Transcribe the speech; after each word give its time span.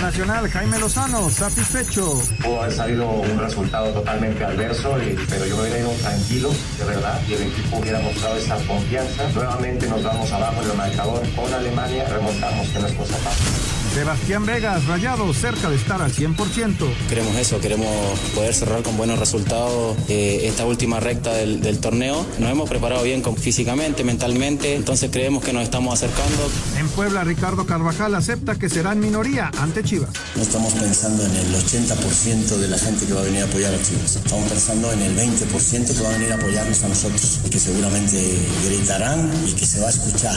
nacional 0.00 0.48
Jaime 0.48 0.78
Lozano, 0.78 1.30
satisfecho. 1.30 2.20
Pudo 2.42 2.62
haber 2.62 2.72
salido 2.72 3.08
un 3.10 3.38
resultado 3.38 3.92
totalmente 3.92 4.44
adverso, 4.44 4.96
pero 5.28 5.46
yo 5.46 5.56
me 5.56 5.62
hubiera 5.62 5.80
ido 5.80 5.90
tranquilo, 5.92 6.50
de 6.78 6.84
verdad, 6.84 7.20
y 7.28 7.34
el 7.34 7.42
equipo 7.42 7.78
hubiera 7.78 8.00
mostrado 8.00 8.36
esa 8.36 8.56
confianza. 8.66 9.28
Nuevamente 9.34 9.86
nos 9.88 10.02
vamos 10.02 10.30
abajo 10.32 10.62
en 10.62 10.70
el 10.70 10.76
marcador 10.76 11.22
con 11.34 11.52
Alemania, 11.52 12.06
remontamos, 12.08 12.68
que 12.68 12.78
no 12.78 12.86
es 12.86 12.92
cosa 12.94 13.16
fácil. 13.16 13.73
Sebastián 13.94 14.44
Vegas, 14.44 14.86
rayado 14.86 15.32
cerca 15.32 15.70
de 15.70 15.76
estar 15.76 16.02
al 16.02 16.12
100%. 16.12 16.74
Queremos 17.08 17.36
eso, 17.36 17.60
queremos 17.60 18.18
poder 18.34 18.52
cerrar 18.52 18.82
con 18.82 18.96
buenos 18.96 19.20
resultados 19.20 19.96
eh, 20.08 20.40
esta 20.46 20.66
última 20.66 20.98
recta 20.98 21.32
del, 21.32 21.78
torneo. 21.78 22.26
Nos 22.40 22.50
hemos 22.50 22.68
preparado 22.68 23.04
bien 23.04 23.22
con, 23.22 23.36
físicamente, 23.36 24.02
mentalmente, 24.02 24.74
entonces 24.74 25.10
creemos 25.12 25.44
que 25.44 25.52
nos 25.52 25.62
estamos 25.62 25.94
acercando. 25.94 26.50
En 26.76 26.88
Puebla, 26.88 27.22
Ricardo 27.22 27.66
Carvajal 27.66 28.16
acepta 28.16 28.56
que 28.56 28.68
serán 28.68 28.98
minoría 28.98 29.52
ante 29.58 29.84
Chivas. 29.84 30.10
No 30.34 30.42
estamos 30.42 30.72
pensando 30.72 31.24
en 31.24 31.36
el 31.36 31.54
80% 31.54 32.56
de 32.56 32.68
la 32.68 32.78
gente 32.78 33.06
que 33.06 33.12
va 33.12 33.20
a 33.20 33.24
venir 33.24 33.42
a 33.42 33.44
apoyar 33.44 33.72
a 33.72 33.80
Chivas. 33.80 34.16
Estamos 34.16 34.48
pensando 34.48 34.90
en 34.90 35.02
el 35.02 35.16
20% 35.16 35.96
que 35.96 36.02
va 36.02 36.08
a 36.08 36.12
venir 36.12 36.32
a 36.32 36.34
apoyarnos 36.34 36.82
a 36.82 36.88
nosotros 36.88 37.40
y 37.46 37.48
que 37.48 37.60
seguramente 37.60 38.38
gritarán 38.66 39.30
y 39.46 39.52
que 39.52 39.64
se 39.64 39.78
va 39.78 39.86
a 39.86 39.90
escuchar. 39.90 40.36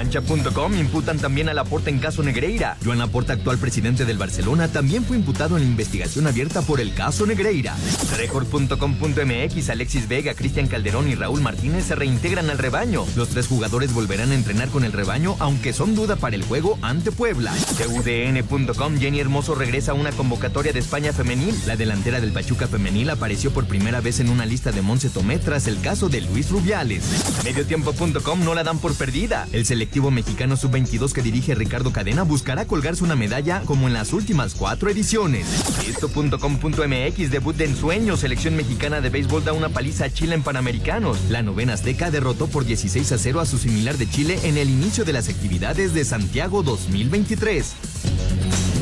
Cancha.com 0.00 0.74
imputan 0.78 1.18
también 1.18 1.50
a 1.50 1.52
Laporta 1.52 1.90
en 1.90 1.98
caso 1.98 2.22
Negreira. 2.22 2.78
Joan 2.82 2.96
Laporta, 2.96 3.34
actual 3.34 3.58
presidente 3.58 4.06
del 4.06 4.16
Barcelona, 4.16 4.68
también 4.68 5.04
fue 5.04 5.18
imputado 5.18 5.58
en 5.58 5.62
investigación 5.62 6.26
abierta 6.26 6.62
por 6.62 6.80
el 6.80 6.94
caso 6.94 7.26
Negreira. 7.26 7.76
Record.com.mx, 8.16 9.68
Alexis 9.68 10.08
Vega, 10.08 10.32
Cristian 10.32 10.68
Calderón 10.68 11.06
y 11.10 11.16
Raúl 11.16 11.42
Martínez 11.42 11.84
se 11.84 11.96
reintegran 11.96 12.48
al 12.48 12.56
rebaño. 12.56 13.04
Los 13.14 13.28
tres 13.28 13.46
jugadores 13.46 13.92
volverán 13.92 14.30
a 14.30 14.36
entrenar 14.36 14.70
con 14.70 14.84
el 14.84 14.92
rebaño, 14.92 15.36
aunque 15.38 15.74
son 15.74 15.94
duda 15.94 16.16
para 16.16 16.34
el 16.34 16.44
juego 16.44 16.78
ante 16.80 17.12
Puebla. 17.12 17.52
TUDN.com, 17.76 18.98
Jenny 18.98 19.20
Hermoso 19.20 19.54
regresa 19.54 19.92
a 19.92 19.96
una 19.96 20.12
convocatoria 20.12 20.72
de 20.72 20.78
España 20.78 21.12
femenil. 21.12 21.54
La 21.66 21.76
delantera 21.76 22.22
del 22.22 22.32
Pachuca 22.32 22.68
femenil 22.68 23.10
apareció 23.10 23.50
por 23.50 23.66
primera 23.66 24.00
vez 24.00 24.18
en 24.20 24.30
una 24.30 24.46
lista 24.46 24.72
de 24.72 24.80
Monse 24.80 25.10
Tomé 25.10 25.38
tras 25.38 25.66
el 25.66 25.78
caso 25.82 26.08
de 26.08 26.22
Luis 26.22 26.48
Rubiales. 26.48 27.04
Mediotiempo.com 27.44 28.42
no 28.42 28.54
la 28.54 28.64
dan 28.64 28.78
por 28.78 28.94
perdida. 28.94 29.46
El 29.52 29.66
selectivo 29.90 30.12
mexicano 30.12 30.56
sub-22 30.56 31.12
que 31.12 31.20
dirige 31.20 31.56
Ricardo 31.56 31.92
Cadena 31.92 32.22
buscará 32.22 32.64
colgarse 32.64 33.02
una 33.02 33.16
medalla 33.16 33.62
como 33.64 33.88
en 33.88 33.92
las 33.92 34.12
últimas 34.12 34.54
cuatro 34.54 34.88
ediciones. 34.88 35.48
Esto.com.mx 35.84 37.30
debut 37.32 37.56
de 37.56 37.64
ensueño. 37.64 38.16
Selección 38.16 38.54
mexicana 38.54 39.00
de 39.00 39.10
béisbol 39.10 39.42
da 39.42 39.52
una 39.52 39.68
paliza 39.68 40.04
a 40.04 40.12
Chile 40.12 40.36
en 40.36 40.44
Panamericanos. 40.44 41.18
La 41.28 41.42
novena 41.42 41.72
Azteca 41.72 42.12
derrotó 42.12 42.46
por 42.46 42.64
16 42.64 43.10
a 43.10 43.18
0 43.18 43.40
a 43.40 43.46
su 43.46 43.58
similar 43.58 43.98
de 43.98 44.08
Chile 44.08 44.38
en 44.44 44.58
el 44.58 44.70
inicio 44.70 45.04
de 45.04 45.12
las 45.12 45.28
actividades 45.28 45.92
de 45.92 46.04
Santiago 46.04 46.62
2023. 46.62 48.79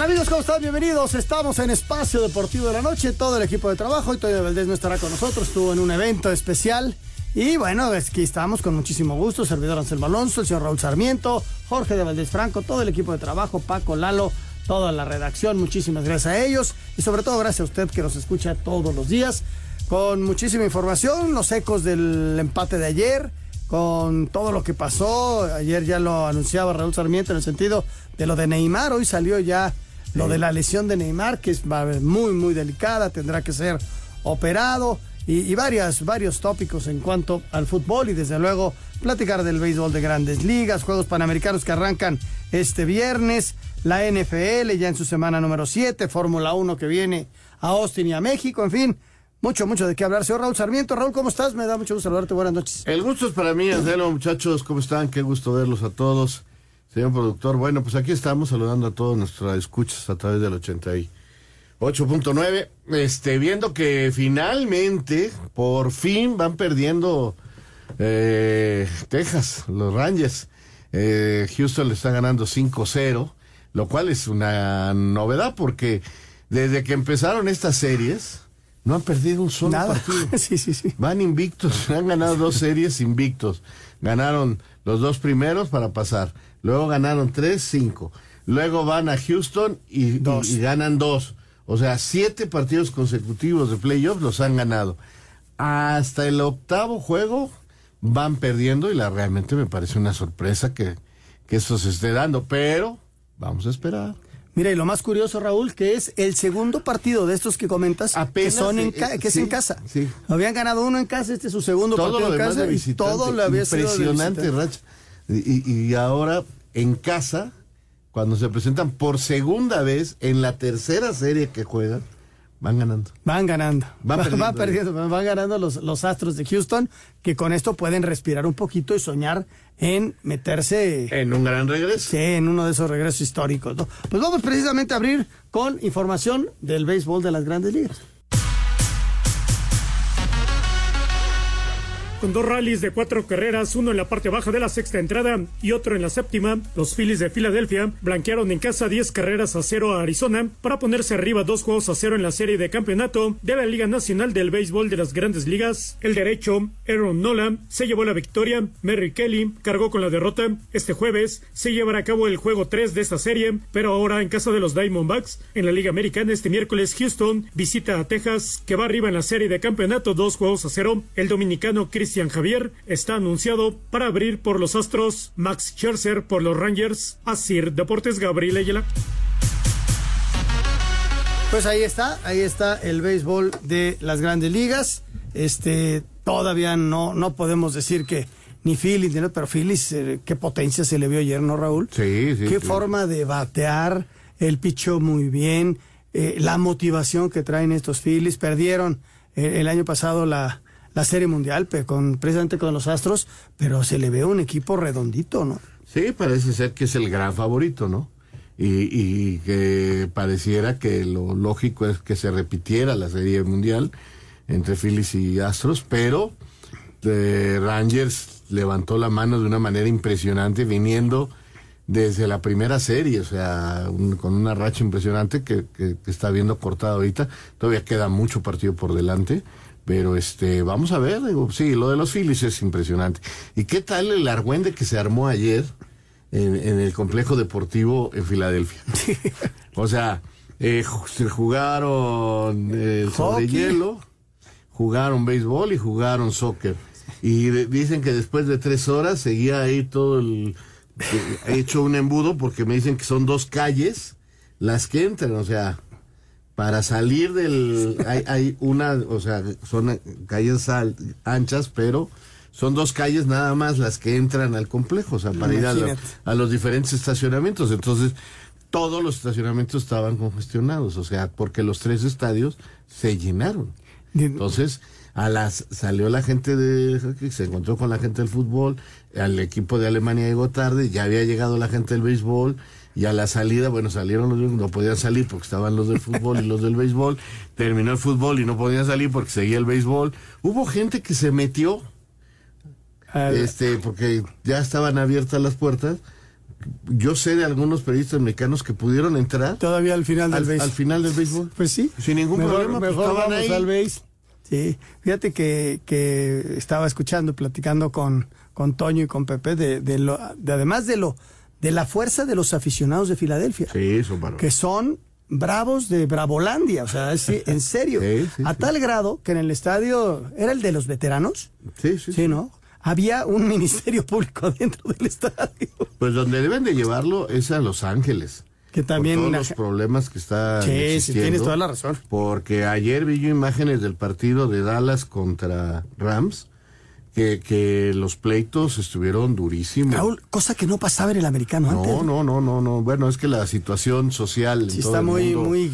Tal 0.00 0.08
amigos? 0.08 0.30
¿Cómo 0.30 0.40
están? 0.40 0.62
Bienvenidos. 0.62 1.14
Estamos 1.14 1.58
en 1.58 1.68
Espacio 1.68 2.22
Deportivo 2.22 2.68
de 2.68 2.72
la 2.72 2.80
Noche. 2.80 3.12
Todo 3.12 3.36
el 3.36 3.42
equipo 3.42 3.68
de 3.68 3.76
trabajo. 3.76 4.14
Y 4.14 4.16
Toño 4.16 4.42
Valdés 4.42 4.66
no 4.66 4.72
estará 4.72 4.96
con 4.96 5.10
nosotros. 5.10 5.48
Estuvo 5.48 5.74
en 5.74 5.78
un 5.78 5.90
evento 5.90 6.32
especial. 6.32 6.94
Y 7.34 7.58
bueno, 7.58 7.84
aquí 7.92 8.22
estamos 8.22 8.62
con 8.62 8.74
muchísimo 8.74 9.14
gusto. 9.16 9.44
Servidor 9.44 9.76
Anselmo 9.76 10.06
Alonso, 10.06 10.40
el 10.40 10.46
señor 10.46 10.62
Raúl 10.62 10.78
Sarmiento, 10.78 11.44
Jorge 11.68 11.96
de 11.96 12.04
Valdés 12.04 12.30
Franco, 12.30 12.62
todo 12.62 12.80
el 12.80 12.88
equipo 12.88 13.12
de 13.12 13.18
trabajo, 13.18 13.58
Paco, 13.58 13.94
Lalo, 13.94 14.32
toda 14.66 14.90
la 14.90 15.04
redacción. 15.04 15.58
Muchísimas 15.58 16.04
gracias 16.04 16.32
a 16.32 16.46
ellos. 16.46 16.74
Y 16.96 17.02
sobre 17.02 17.22
todo 17.22 17.38
gracias 17.38 17.60
a 17.60 17.64
usted 17.64 17.90
que 17.90 18.02
nos 18.02 18.16
escucha 18.16 18.54
todos 18.54 18.94
los 18.94 19.10
días. 19.10 19.42
Con 19.86 20.22
muchísima 20.22 20.64
información, 20.64 21.34
los 21.34 21.52
ecos 21.52 21.84
del 21.84 22.38
empate 22.40 22.78
de 22.78 22.86
ayer 22.86 23.30
con 23.66 24.28
todo 24.28 24.50
lo 24.50 24.64
que 24.64 24.72
pasó. 24.72 25.44
Ayer 25.44 25.84
ya 25.84 25.98
lo 25.98 26.26
anunciaba 26.26 26.72
Raúl 26.72 26.94
Sarmiento 26.94 27.32
en 27.32 27.36
el 27.36 27.42
sentido 27.42 27.84
de 28.16 28.26
lo 28.26 28.34
de 28.34 28.46
Neymar. 28.46 28.94
Hoy 28.94 29.04
salió 29.04 29.38
ya 29.38 29.74
lo 30.14 30.28
de 30.28 30.38
la 30.38 30.52
lesión 30.52 30.88
de 30.88 30.96
Neymar, 30.96 31.40
que 31.40 31.50
es 31.50 31.64
muy, 31.64 32.32
muy 32.32 32.54
delicada, 32.54 33.10
tendrá 33.10 33.42
que 33.42 33.52
ser 33.52 33.78
operado. 34.22 34.98
Y, 35.26 35.54
varias, 35.54 36.04
varios 36.04 36.40
tópicos 36.40 36.88
en 36.88 36.98
cuanto 36.98 37.42
al 37.52 37.66
fútbol 37.66 38.08
y 38.08 38.14
desde 38.14 38.38
luego 38.40 38.74
platicar 39.00 39.44
del 39.44 39.60
béisbol 39.60 39.92
de 39.92 40.00
grandes 40.00 40.42
ligas, 40.42 40.82
Juegos 40.82 41.06
Panamericanos 41.06 41.64
que 41.64 41.70
arrancan 41.70 42.18
este 42.50 42.84
viernes, 42.84 43.54
la 43.84 44.10
NFL 44.10 44.72
ya 44.76 44.88
en 44.88 44.96
su 44.96 45.04
semana 45.04 45.40
número 45.40 45.66
7, 45.66 46.08
Fórmula 46.08 46.54
1 46.54 46.76
que 46.76 46.88
viene 46.88 47.28
a 47.60 47.68
Austin 47.68 48.08
y 48.08 48.12
a 48.12 48.20
México, 48.20 48.64
en 48.64 48.70
fin, 48.72 48.98
mucho, 49.40 49.66
mucho 49.66 49.86
de 49.86 49.94
qué 49.94 50.04
hablar. 50.04 50.24
Señor 50.24 50.40
Raúl 50.40 50.56
Sarmiento, 50.56 50.96
Raúl, 50.96 51.12
¿cómo 51.12 51.28
estás? 51.28 51.54
Me 51.54 51.66
da 51.66 51.78
mucho 51.78 51.94
gusto 51.94 52.08
saludarte. 52.08 52.34
Buenas 52.34 52.52
noches. 52.52 52.82
El 52.86 53.02
gusto 53.02 53.28
es 53.28 53.32
para 53.32 53.54
mí, 53.54 53.70
Angelo, 53.70 54.10
muchachos, 54.10 54.64
¿cómo 54.64 54.80
están? 54.80 55.08
Qué 55.08 55.22
gusto 55.22 55.52
verlos 55.52 55.82
a 55.82 55.90
todos. 55.90 56.44
Señor 56.92 57.12
productor, 57.12 57.56
bueno, 57.56 57.84
pues 57.84 57.94
aquí 57.94 58.10
estamos 58.10 58.48
saludando 58.48 58.88
a 58.88 58.90
todos 58.90 59.16
nuestros 59.16 59.56
escuchas 59.56 60.10
a 60.10 60.16
través 60.16 60.40
del 60.40 60.54
88.9. 60.54 62.68
Este, 62.88 63.38
viendo 63.38 63.72
que 63.72 64.10
finalmente, 64.12 65.30
por 65.54 65.92
fin 65.92 66.36
van 66.36 66.56
perdiendo 66.56 67.36
eh, 68.00 68.88
Texas, 69.08 69.66
los 69.68 69.94
Rangers. 69.94 70.48
Eh, 70.92 71.46
Houston 71.56 71.86
le 71.86 71.94
está 71.94 72.10
ganando 72.10 72.44
5-0, 72.44 73.32
lo 73.72 73.86
cual 73.86 74.08
es 74.08 74.26
una 74.26 74.92
novedad 74.92 75.54
porque 75.54 76.02
desde 76.48 76.82
que 76.82 76.94
empezaron 76.94 77.46
estas 77.46 77.76
series 77.76 78.40
no 78.82 78.96
han 78.96 79.02
perdido 79.02 79.42
un 79.42 79.50
solo 79.50 79.78
partido. 79.78 80.26
sí, 80.36 80.58
sí, 80.58 80.74
sí. 80.74 80.92
Van 80.98 81.20
invictos, 81.20 81.88
han 81.90 82.08
ganado 82.08 82.34
dos 82.34 82.56
series 82.56 83.00
invictos. 83.00 83.62
Ganaron 84.00 84.60
los 84.84 85.00
dos 85.00 85.18
primeros 85.18 85.68
para 85.68 85.92
pasar. 85.92 86.32
Luego 86.62 86.88
ganaron 86.88 87.32
tres, 87.32 87.62
cinco. 87.62 88.12
Luego 88.46 88.84
van 88.84 89.08
a 89.08 89.16
Houston 89.16 89.78
y, 89.88 90.18
ganan 90.58 90.98
dos. 90.98 91.34
O 91.66 91.76
sea, 91.76 91.98
siete 91.98 92.46
partidos 92.46 92.90
consecutivos 92.90 93.70
de 93.70 93.76
playoffs 93.76 94.22
los 94.22 94.40
han 94.40 94.56
ganado. 94.56 94.96
Hasta 95.56 96.26
el 96.26 96.40
octavo 96.40 97.00
juego 97.00 97.50
van 98.00 98.36
perdiendo 98.36 98.90
y 98.90 98.94
la 98.94 99.10
realmente 99.10 99.54
me 99.54 99.66
parece 99.66 99.98
una 99.98 100.14
sorpresa 100.14 100.74
que, 100.74 100.96
que 101.46 101.56
eso 101.56 101.78
se 101.78 101.90
esté 101.90 102.12
dando. 102.12 102.44
Pero 102.44 102.98
vamos 103.38 103.66
a 103.66 103.70
esperar. 103.70 104.16
Mira, 104.54 104.72
y 104.72 104.74
lo 104.74 104.84
más 104.84 105.02
curioso, 105.02 105.38
Raúl, 105.38 105.74
que 105.74 105.94
es 105.94 106.12
el 106.16 106.34
segundo 106.34 106.82
partido 106.82 107.26
de 107.26 107.34
estos 107.34 107.56
que 107.56 107.68
comentas, 107.68 108.14
que 108.34 108.50
son 108.50 108.78
en 108.80 108.88
eh, 108.88 109.18
que 109.20 109.28
es 109.28 109.36
en 109.36 109.46
casa. 109.46 109.76
Sí. 109.86 110.08
Habían 110.28 110.54
ganado 110.54 110.84
uno 110.84 110.98
en 110.98 111.06
casa, 111.06 111.32
este 111.32 111.46
es 111.46 111.52
su 111.52 111.62
segundo 111.62 111.96
partido 111.96 112.32
en 112.32 112.38
casa. 112.38 112.66
y 112.70 112.94
todo 112.94 113.30
lo 113.30 113.44
había 113.44 113.62
Impresionante, 113.62 114.42
sido 114.42 114.58
Rach. 114.58 114.76
Y, 115.30 115.70
y, 115.70 115.94
ahora 115.94 116.42
en 116.74 116.94
casa, 116.94 117.52
cuando 118.10 118.36
se 118.36 118.48
presentan 118.48 118.90
por 118.90 119.18
segunda 119.18 119.82
vez 119.82 120.16
en 120.20 120.42
la 120.42 120.58
tercera 120.58 121.14
serie 121.14 121.50
que 121.50 121.64
juegan, 121.64 122.02
Van 122.60 122.78
ganando. 122.78 123.10
Van 123.24 123.46
ganando. 123.46 123.86
Van 124.02 124.54
perdiendo. 124.54 124.92
Van, 124.92 125.24
ganando 125.24 125.58
los, 125.58 125.76
los, 125.76 126.04
Astros 126.04 126.36
de 126.36 126.44
Houston, 126.44 126.90
que 127.22 127.34
con 127.34 127.54
esto 127.54 127.72
pueden 127.72 128.02
respirar 128.02 128.44
un 128.44 128.52
poquito 128.52 128.94
y 128.94 128.98
soñar 128.98 129.46
en 129.78 130.14
meterse. 130.22 131.08
En 131.10 131.32
un 131.32 131.42
gran 131.42 131.66
regreso. 131.68 132.10
Sí, 132.10 132.18
en 132.18 132.48
uno 132.48 132.66
de 132.66 132.72
esos 132.72 132.90
regresos 132.90 133.22
históricos. 133.22 133.76
Pues 134.10 134.22
vamos 134.22 134.42
precisamente 134.42 134.92
a 134.92 134.98
abrir 134.98 135.26
con 135.50 135.78
información 135.80 136.50
del 136.60 136.84
béisbol 136.84 137.22
de 137.22 137.30
las 137.30 137.44
grandes 137.44 137.72
ligas. 137.72 138.02
Con 142.20 142.34
dos 142.34 142.44
rallies 142.44 142.82
de 142.82 142.90
cuatro 142.90 143.26
carreras, 143.26 143.74
uno 143.76 143.92
en 143.92 143.96
la 143.96 144.10
parte 144.10 144.28
baja 144.28 144.52
de 144.52 144.60
la 144.60 144.68
sexta 144.68 144.98
entrada 144.98 145.40
y 145.62 145.72
otro 145.72 145.96
en 145.96 146.02
la 146.02 146.10
séptima, 146.10 146.60
los 146.76 146.94
Phillies 146.94 147.18
de 147.18 147.30
Filadelfia 147.30 147.94
blanquearon 148.02 148.50
en 148.52 148.58
casa 148.58 148.90
10 148.90 149.10
carreras 149.10 149.56
a 149.56 149.62
cero 149.62 149.94
a 149.94 150.02
Arizona 150.02 150.50
para 150.60 150.78
ponerse 150.78 151.14
arriba 151.14 151.44
dos 151.44 151.62
juegos 151.62 151.88
a 151.88 151.94
cero 151.94 152.16
en 152.16 152.22
la 152.22 152.30
serie 152.30 152.58
de 152.58 152.68
campeonato 152.68 153.38
de 153.40 153.56
la 153.56 153.64
Liga 153.64 153.86
Nacional 153.86 154.34
del 154.34 154.50
Béisbol 154.50 154.90
de 154.90 154.98
las 154.98 155.14
Grandes 155.14 155.46
Ligas. 155.46 155.96
El 156.02 156.14
derecho, 156.14 156.68
Aaron 156.86 157.22
Nola, 157.22 157.56
se 157.68 157.86
llevó 157.86 158.04
la 158.04 158.12
victoria. 158.12 158.68
Merry 158.82 159.12
Kelly 159.12 159.54
cargó 159.62 159.90
con 159.90 160.02
la 160.02 160.10
derrota. 160.10 160.58
Este 160.74 160.92
jueves 160.92 161.42
se 161.54 161.72
llevará 161.72 162.00
a 162.00 162.04
cabo 162.04 162.26
el 162.26 162.36
juego 162.36 162.68
3 162.68 162.92
de 162.92 163.00
esta 163.00 163.16
serie, 163.16 163.60
pero 163.72 163.94
ahora 163.94 164.20
en 164.20 164.28
casa 164.28 164.50
de 164.50 164.60
los 164.60 164.74
Diamondbacks. 164.74 165.40
En 165.54 165.64
la 165.64 165.72
Liga 165.72 165.88
Americana 165.88 166.34
este 166.34 166.50
miércoles 166.50 166.94
Houston 166.98 167.46
visita 167.54 167.98
a 167.98 168.06
Texas, 168.06 168.62
que 168.66 168.76
va 168.76 168.84
arriba 168.84 169.08
en 169.08 169.14
la 169.14 169.22
serie 169.22 169.48
de 169.48 169.58
campeonato 169.58 170.12
dos 170.12 170.36
juegos 170.36 170.66
a 170.66 170.68
cero. 170.68 171.02
El 171.16 171.28
dominicano 171.28 171.88
Cristian 172.10 172.28
Javier 172.28 172.72
está 172.86 173.14
anunciado 173.14 173.78
para 173.90 174.06
abrir 174.06 174.40
por 174.42 174.58
los 174.58 174.74
Astros, 174.74 175.30
Max 175.36 175.74
Scherzer 175.76 176.24
por 176.24 176.42
los 176.42 176.56
Rangers, 176.56 177.18
Asir 177.24 177.72
Deportes 177.72 178.18
Gabriel 178.18 178.56
Ayala. 178.56 178.82
Pues 181.52 181.66
ahí 181.66 181.82
está, 181.84 182.18
ahí 182.24 182.40
está 182.40 182.74
el 182.82 183.00
béisbol 183.00 183.52
de 183.62 183.96
las 184.00 184.20
grandes 184.20 184.50
ligas. 184.50 185.04
Este, 185.34 186.02
todavía 186.24 186.76
no, 186.76 187.14
no 187.14 187.36
podemos 187.36 187.74
decir 187.74 188.04
que 188.06 188.26
ni 188.64 188.74
Phillies, 188.74 189.14
ni- 189.14 189.28
pero 189.28 189.46
Phillies, 189.46 189.92
eh, 189.92 190.18
qué 190.24 190.34
potencia 190.34 190.82
se 190.82 190.98
le 190.98 191.06
vio 191.06 191.20
ayer, 191.20 191.40
¿no, 191.40 191.56
Raúl? 191.56 191.88
Sí, 191.92 192.34
sí. 192.36 192.46
Qué 192.48 192.58
sí. 192.58 192.66
forma 192.66 193.06
de 193.06 193.24
batear, 193.24 194.08
el 194.40 194.58
pichó 194.58 194.98
muy 194.98 195.28
bien, 195.28 195.78
eh, 196.12 196.34
la 196.40 196.58
motivación 196.58 197.30
que 197.30 197.44
traen 197.44 197.70
estos 197.70 198.00
Phillies. 198.00 198.36
Perdieron 198.36 198.98
eh, 199.36 199.60
el 199.60 199.68
año 199.68 199.84
pasado 199.84 200.26
la, 200.26 200.60
la 200.94 201.04
Serie 201.04 201.26
Mundial 201.28 201.68
con, 201.86 202.16
precisamente 202.18 202.58
con 202.58 202.74
los 202.74 202.86
Astros, 202.86 203.26
pero 203.56 203.84
se 203.84 203.98
le 203.98 204.10
ve 204.10 204.24
un 204.24 204.40
equipo 204.40 204.76
redondito, 204.76 205.44
¿no? 205.44 205.60
Sí, 205.86 206.12
parece 206.16 206.52
ser 206.52 206.72
que 206.72 206.84
es 206.84 206.94
el 206.94 207.10
gran 207.10 207.32
favorito, 207.34 207.88
¿no? 207.88 208.08
Y, 208.58 208.88
y 208.92 209.38
que 209.38 210.08
pareciera 210.12 210.78
que 210.78 211.04
lo 211.04 211.34
lógico 211.34 211.86
es 211.86 211.98
que 211.98 212.14
se 212.16 212.30
repitiera 212.30 212.94
la 212.94 213.08
serie 213.08 213.42
mundial 213.42 213.90
entre 214.48 214.76
Phillies 214.76 215.14
y 215.14 215.40
Astros, 215.40 215.82
pero 215.88 216.32
eh, 217.02 217.58
Rangers 217.60 218.42
levantó 218.50 218.98
la 218.98 219.08
mano 219.10 219.40
de 219.40 219.46
una 219.46 219.58
manera 219.58 219.88
impresionante 219.88 220.64
viniendo 220.64 221.30
desde 221.86 222.28
la 222.28 222.40
primera 222.42 222.78
serie, 222.78 223.20
o 223.20 223.24
sea, 223.24 223.86
un- 223.90 224.16
con 224.16 224.34
una 224.34 224.54
racha 224.54 224.84
impresionante 224.84 225.42
que, 225.42 225.64
que- 225.76 225.96
que 226.04 226.10
está 226.10 226.30
viendo 226.30 226.58
cortada 226.58 226.94
ahorita. 226.94 227.28
Todavía 227.58 227.84
queda 227.84 228.08
mucho 228.08 228.42
partido 228.42 228.74
por 228.74 228.94
delante, 228.94 229.42
pero 229.90 230.14
este, 230.16 230.62
vamos 230.62 230.92
a 230.92 231.00
ver, 231.00 231.20
digo, 231.20 231.50
sí, 231.50 231.74
lo 231.74 231.90
de 231.90 231.96
los 231.96 232.12
Phillies 232.12 232.44
es 232.44 232.62
impresionante. 232.62 233.20
¿Y 233.56 233.64
qué 233.64 233.80
tal 233.80 234.12
el 234.12 234.28
argüende 234.28 234.72
que 234.72 234.84
se 234.84 234.96
armó 234.96 235.26
ayer 235.26 235.64
en, 236.30 236.54
en 236.54 236.78
el 236.78 236.92
complejo 236.92 237.34
deportivo 237.34 238.12
en 238.14 238.24
Filadelfia? 238.24 238.80
o 239.74 239.88
sea, 239.88 240.22
eh, 240.60 240.84
se 241.12 241.28
jugaron 241.28 242.70
eh, 242.72 243.08
sobre 243.12 243.48
hielo, 243.48 243.98
jugaron 244.70 245.24
béisbol 245.24 245.72
y 245.72 245.76
jugaron 245.78 246.30
soccer. 246.30 246.76
Y 247.20 247.46
de- 247.46 247.66
dicen 247.66 248.00
que 248.00 248.12
después 248.12 248.46
de 248.46 248.58
tres 248.58 248.88
horas 248.88 249.18
seguía 249.18 249.60
ahí 249.60 249.82
todo 249.82 250.20
el... 250.20 250.54
He 251.48 251.54
hecho 251.58 251.82
un 251.82 251.96
embudo 251.96 252.36
porque 252.36 252.64
me 252.64 252.74
dicen 252.76 252.96
que 252.96 253.02
son 253.02 253.26
dos 253.26 253.46
calles 253.46 254.14
las 254.60 254.86
que 254.86 255.02
entran, 255.02 255.34
o 255.34 255.42
sea, 255.42 255.80
para 256.60 256.82
salir 256.82 257.32
del... 257.32 257.96
Hay, 258.06 258.22
hay 258.26 258.56
una, 258.60 258.92
o 258.92 259.18
sea, 259.18 259.42
son 259.66 259.98
calles 260.26 260.68
al- 260.68 260.94
anchas, 261.24 261.70
pero 261.70 262.10
son 262.52 262.74
dos 262.74 262.92
calles 262.92 263.24
nada 263.26 263.54
más 263.54 263.78
las 263.78 263.96
que 263.96 264.16
entran 264.16 264.54
al 264.54 264.68
complejo, 264.68 265.16
o 265.16 265.18
sea, 265.18 265.32
para 265.32 265.54
ir 265.54 265.64
a, 265.64 265.74
a 266.26 266.34
los 266.34 266.50
diferentes 266.50 266.92
estacionamientos. 266.92 267.70
Entonces, 267.70 268.12
todos 268.68 269.02
los 269.02 269.16
estacionamientos 269.16 269.84
estaban 269.84 270.18
congestionados, 270.18 270.98
o 270.98 271.04
sea, 271.04 271.30
porque 271.30 271.62
los 271.62 271.78
tres 271.78 272.04
estadios 272.04 272.58
se 272.86 273.16
llenaron. 273.16 273.72
Entonces, 274.14 274.82
a 275.14 275.30
las 275.30 275.64
salió 275.70 276.10
la 276.10 276.22
gente 276.22 276.56
de 276.56 277.00
hockey, 277.00 277.30
se 277.30 277.44
encontró 277.44 277.78
con 277.78 277.88
la 277.88 277.98
gente 277.98 278.20
del 278.20 278.28
fútbol, 278.28 278.76
al 279.16 279.38
equipo 279.38 279.78
de 279.78 279.86
Alemania 279.86 280.26
llegó 280.26 280.50
tarde, 280.50 280.90
ya 280.90 281.04
había 281.04 281.24
llegado 281.24 281.56
la 281.56 281.68
gente 281.68 281.94
del 281.94 282.02
béisbol 282.02 282.58
y 282.94 283.04
a 283.04 283.12
la 283.12 283.26
salida, 283.26 283.68
bueno, 283.68 283.88
salieron 283.90 284.28
los 284.40 284.52
no 284.52 284.68
podían 284.68 284.96
salir 284.96 285.26
porque 285.28 285.44
estaban 285.44 285.76
los 285.76 285.88
del 285.88 286.00
fútbol 286.00 286.40
y 286.44 286.46
los 286.46 286.60
del 286.62 286.74
béisbol, 286.76 287.18
terminó 287.54 287.92
el 287.92 287.98
fútbol 287.98 288.40
y 288.40 288.44
no 288.44 288.56
podían 288.56 288.84
salir 288.86 289.10
porque 289.10 289.30
seguía 289.30 289.58
el 289.58 289.64
béisbol. 289.64 290.12
Hubo 290.42 290.66
gente 290.66 291.00
que 291.00 291.14
se 291.14 291.30
metió 291.30 291.82
este 293.32 293.76
porque 293.78 294.22
ya 294.44 294.58
estaban 294.58 294.98
abiertas 294.98 295.40
las 295.40 295.54
puertas. 295.54 295.98
Yo 296.86 297.14
sé 297.16 297.36
de 297.36 297.44
algunos 297.44 297.80
periodistas 297.82 298.20
mexicanos 298.20 298.62
que 298.62 298.74
pudieron 298.74 299.16
entrar 299.16 299.56
Todavía 299.56 299.94
al 299.94 300.04
final 300.04 300.30
del 300.30 300.42
al, 300.42 300.44
béis. 300.44 300.62
al 300.62 300.70
final 300.70 301.02
del 301.02 301.12
béisbol. 301.12 301.50
Pues 301.56 301.70
sí. 301.72 301.90
Sin 301.98 302.16
ningún 302.16 302.38
mejor, 302.40 302.54
problema, 302.56 302.78
pues, 302.80 302.90
Mejor 302.90 303.04
estaban 303.06 303.30
vamos 303.30 303.44
ahí. 303.44 303.52
al 303.52 303.66
béis. 303.66 304.02
Sí. 304.42 304.78
Fíjate 305.00 305.32
que, 305.32 305.80
que 305.86 306.54
estaba 306.58 306.86
escuchando, 306.86 307.34
platicando 307.34 307.92
con, 307.92 308.28
con 308.52 308.74
Toño 308.74 309.04
y 309.04 309.06
con 309.06 309.24
Pepe 309.24 309.56
de, 309.56 309.80
de 309.80 309.98
lo, 309.98 310.18
de 310.36 310.52
además 310.52 310.86
de 310.86 310.96
lo, 310.98 311.16
de 311.60 311.70
la 311.70 311.86
fuerza 311.86 312.24
de 312.24 312.34
los 312.34 312.54
aficionados 312.54 313.08
de 313.08 313.16
Filadelfia. 313.16 313.68
Sí, 313.72 314.02
son. 314.04 314.36
Que 314.36 314.50
son 314.50 314.98
bravos 315.28 315.88
de 315.88 316.06
Bravolandia, 316.06 316.84
o 316.84 316.88
sea, 316.88 317.12
es- 317.12 317.28
en 317.46 317.60
serio. 317.60 318.00
a 318.44 318.54
tal 318.54 318.78
grado 318.80 319.20
que 319.22 319.32
en 319.32 319.38
el 319.38 319.50
estadio, 319.50 320.24
¿era 320.36 320.52
el 320.52 320.62
de 320.62 320.72
los 320.72 320.86
veteranos? 320.86 321.50
Sí, 321.80 321.98
sí. 321.98 322.12
Sí, 322.12 322.28
¿no? 322.28 322.50
Había 322.80 323.26
un 323.26 323.46
ministerio 323.54 324.04
público 324.06 324.50
dentro 324.50 324.90
del 324.92 325.06
estadio. 325.06 325.68
Pues 325.98 326.14
donde 326.14 326.40
deben 326.40 326.64
de 326.64 326.74
llevarlo 326.74 327.28
es 327.28 327.50
a 327.50 327.58
Los 327.60 327.84
Ángeles. 327.84 328.44
Que 328.72 328.84
también 328.84 329.16
Por 329.20 329.30
todos 329.32 329.48
los 329.48 329.56
problemas 329.56 330.10
que 330.10 330.18
está 330.20 330.62
Sí, 330.62 331.00
sí, 331.00 331.12
tienes 331.12 331.42
toda 331.42 331.56
la 331.56 331.66
razón. 331.66 331.98
Porque 332.08 332.64
ayer 332.66 333.04
vi 333.04 333.18
yo 333.18 333.28
imágenes 333.28 333.80
del 333.82 333.96
partido 333.96 334.46
de 334.46 334.62
Dallas 334.62 335.04
contra 335.04 335.84
Rams, 335.98 336.46
que, 337.20 337.40
que 337.40 337.92
los 337.94 338.16
pleitos 338.16 338.78
estuvieron 338.78 339.36
durísimos. 339.36 339.94
Raúl, 339.94 340.22
cosa 340.30 340.54
que 340.54 340.66
no 340.66 340.78
pasaba 340.78 341.10
en 341.10 341.18
el 341.18 341.26
americano 341.26 341.70
antes. 341.70 341.92
no, 341.92 342.02
no, 342.02 342.22
no, 342.24 342.40
no, 342.40 342.60
no. 342.60 342.82
Bueno, 342.82 343.08
es 343.08 343.18
que 343.18 343.28
la 343.28 343.46
situación 343.46 344.10
social 344.12 344.62
en 344.62 344.70
Sí, 344.70 344.80
todo 344.80 344.88
está 344.92 344.98
el 345.00 345.06
muy, 345.06 345.34
mundo- 345.34 345.48
muy... 345.50 345.70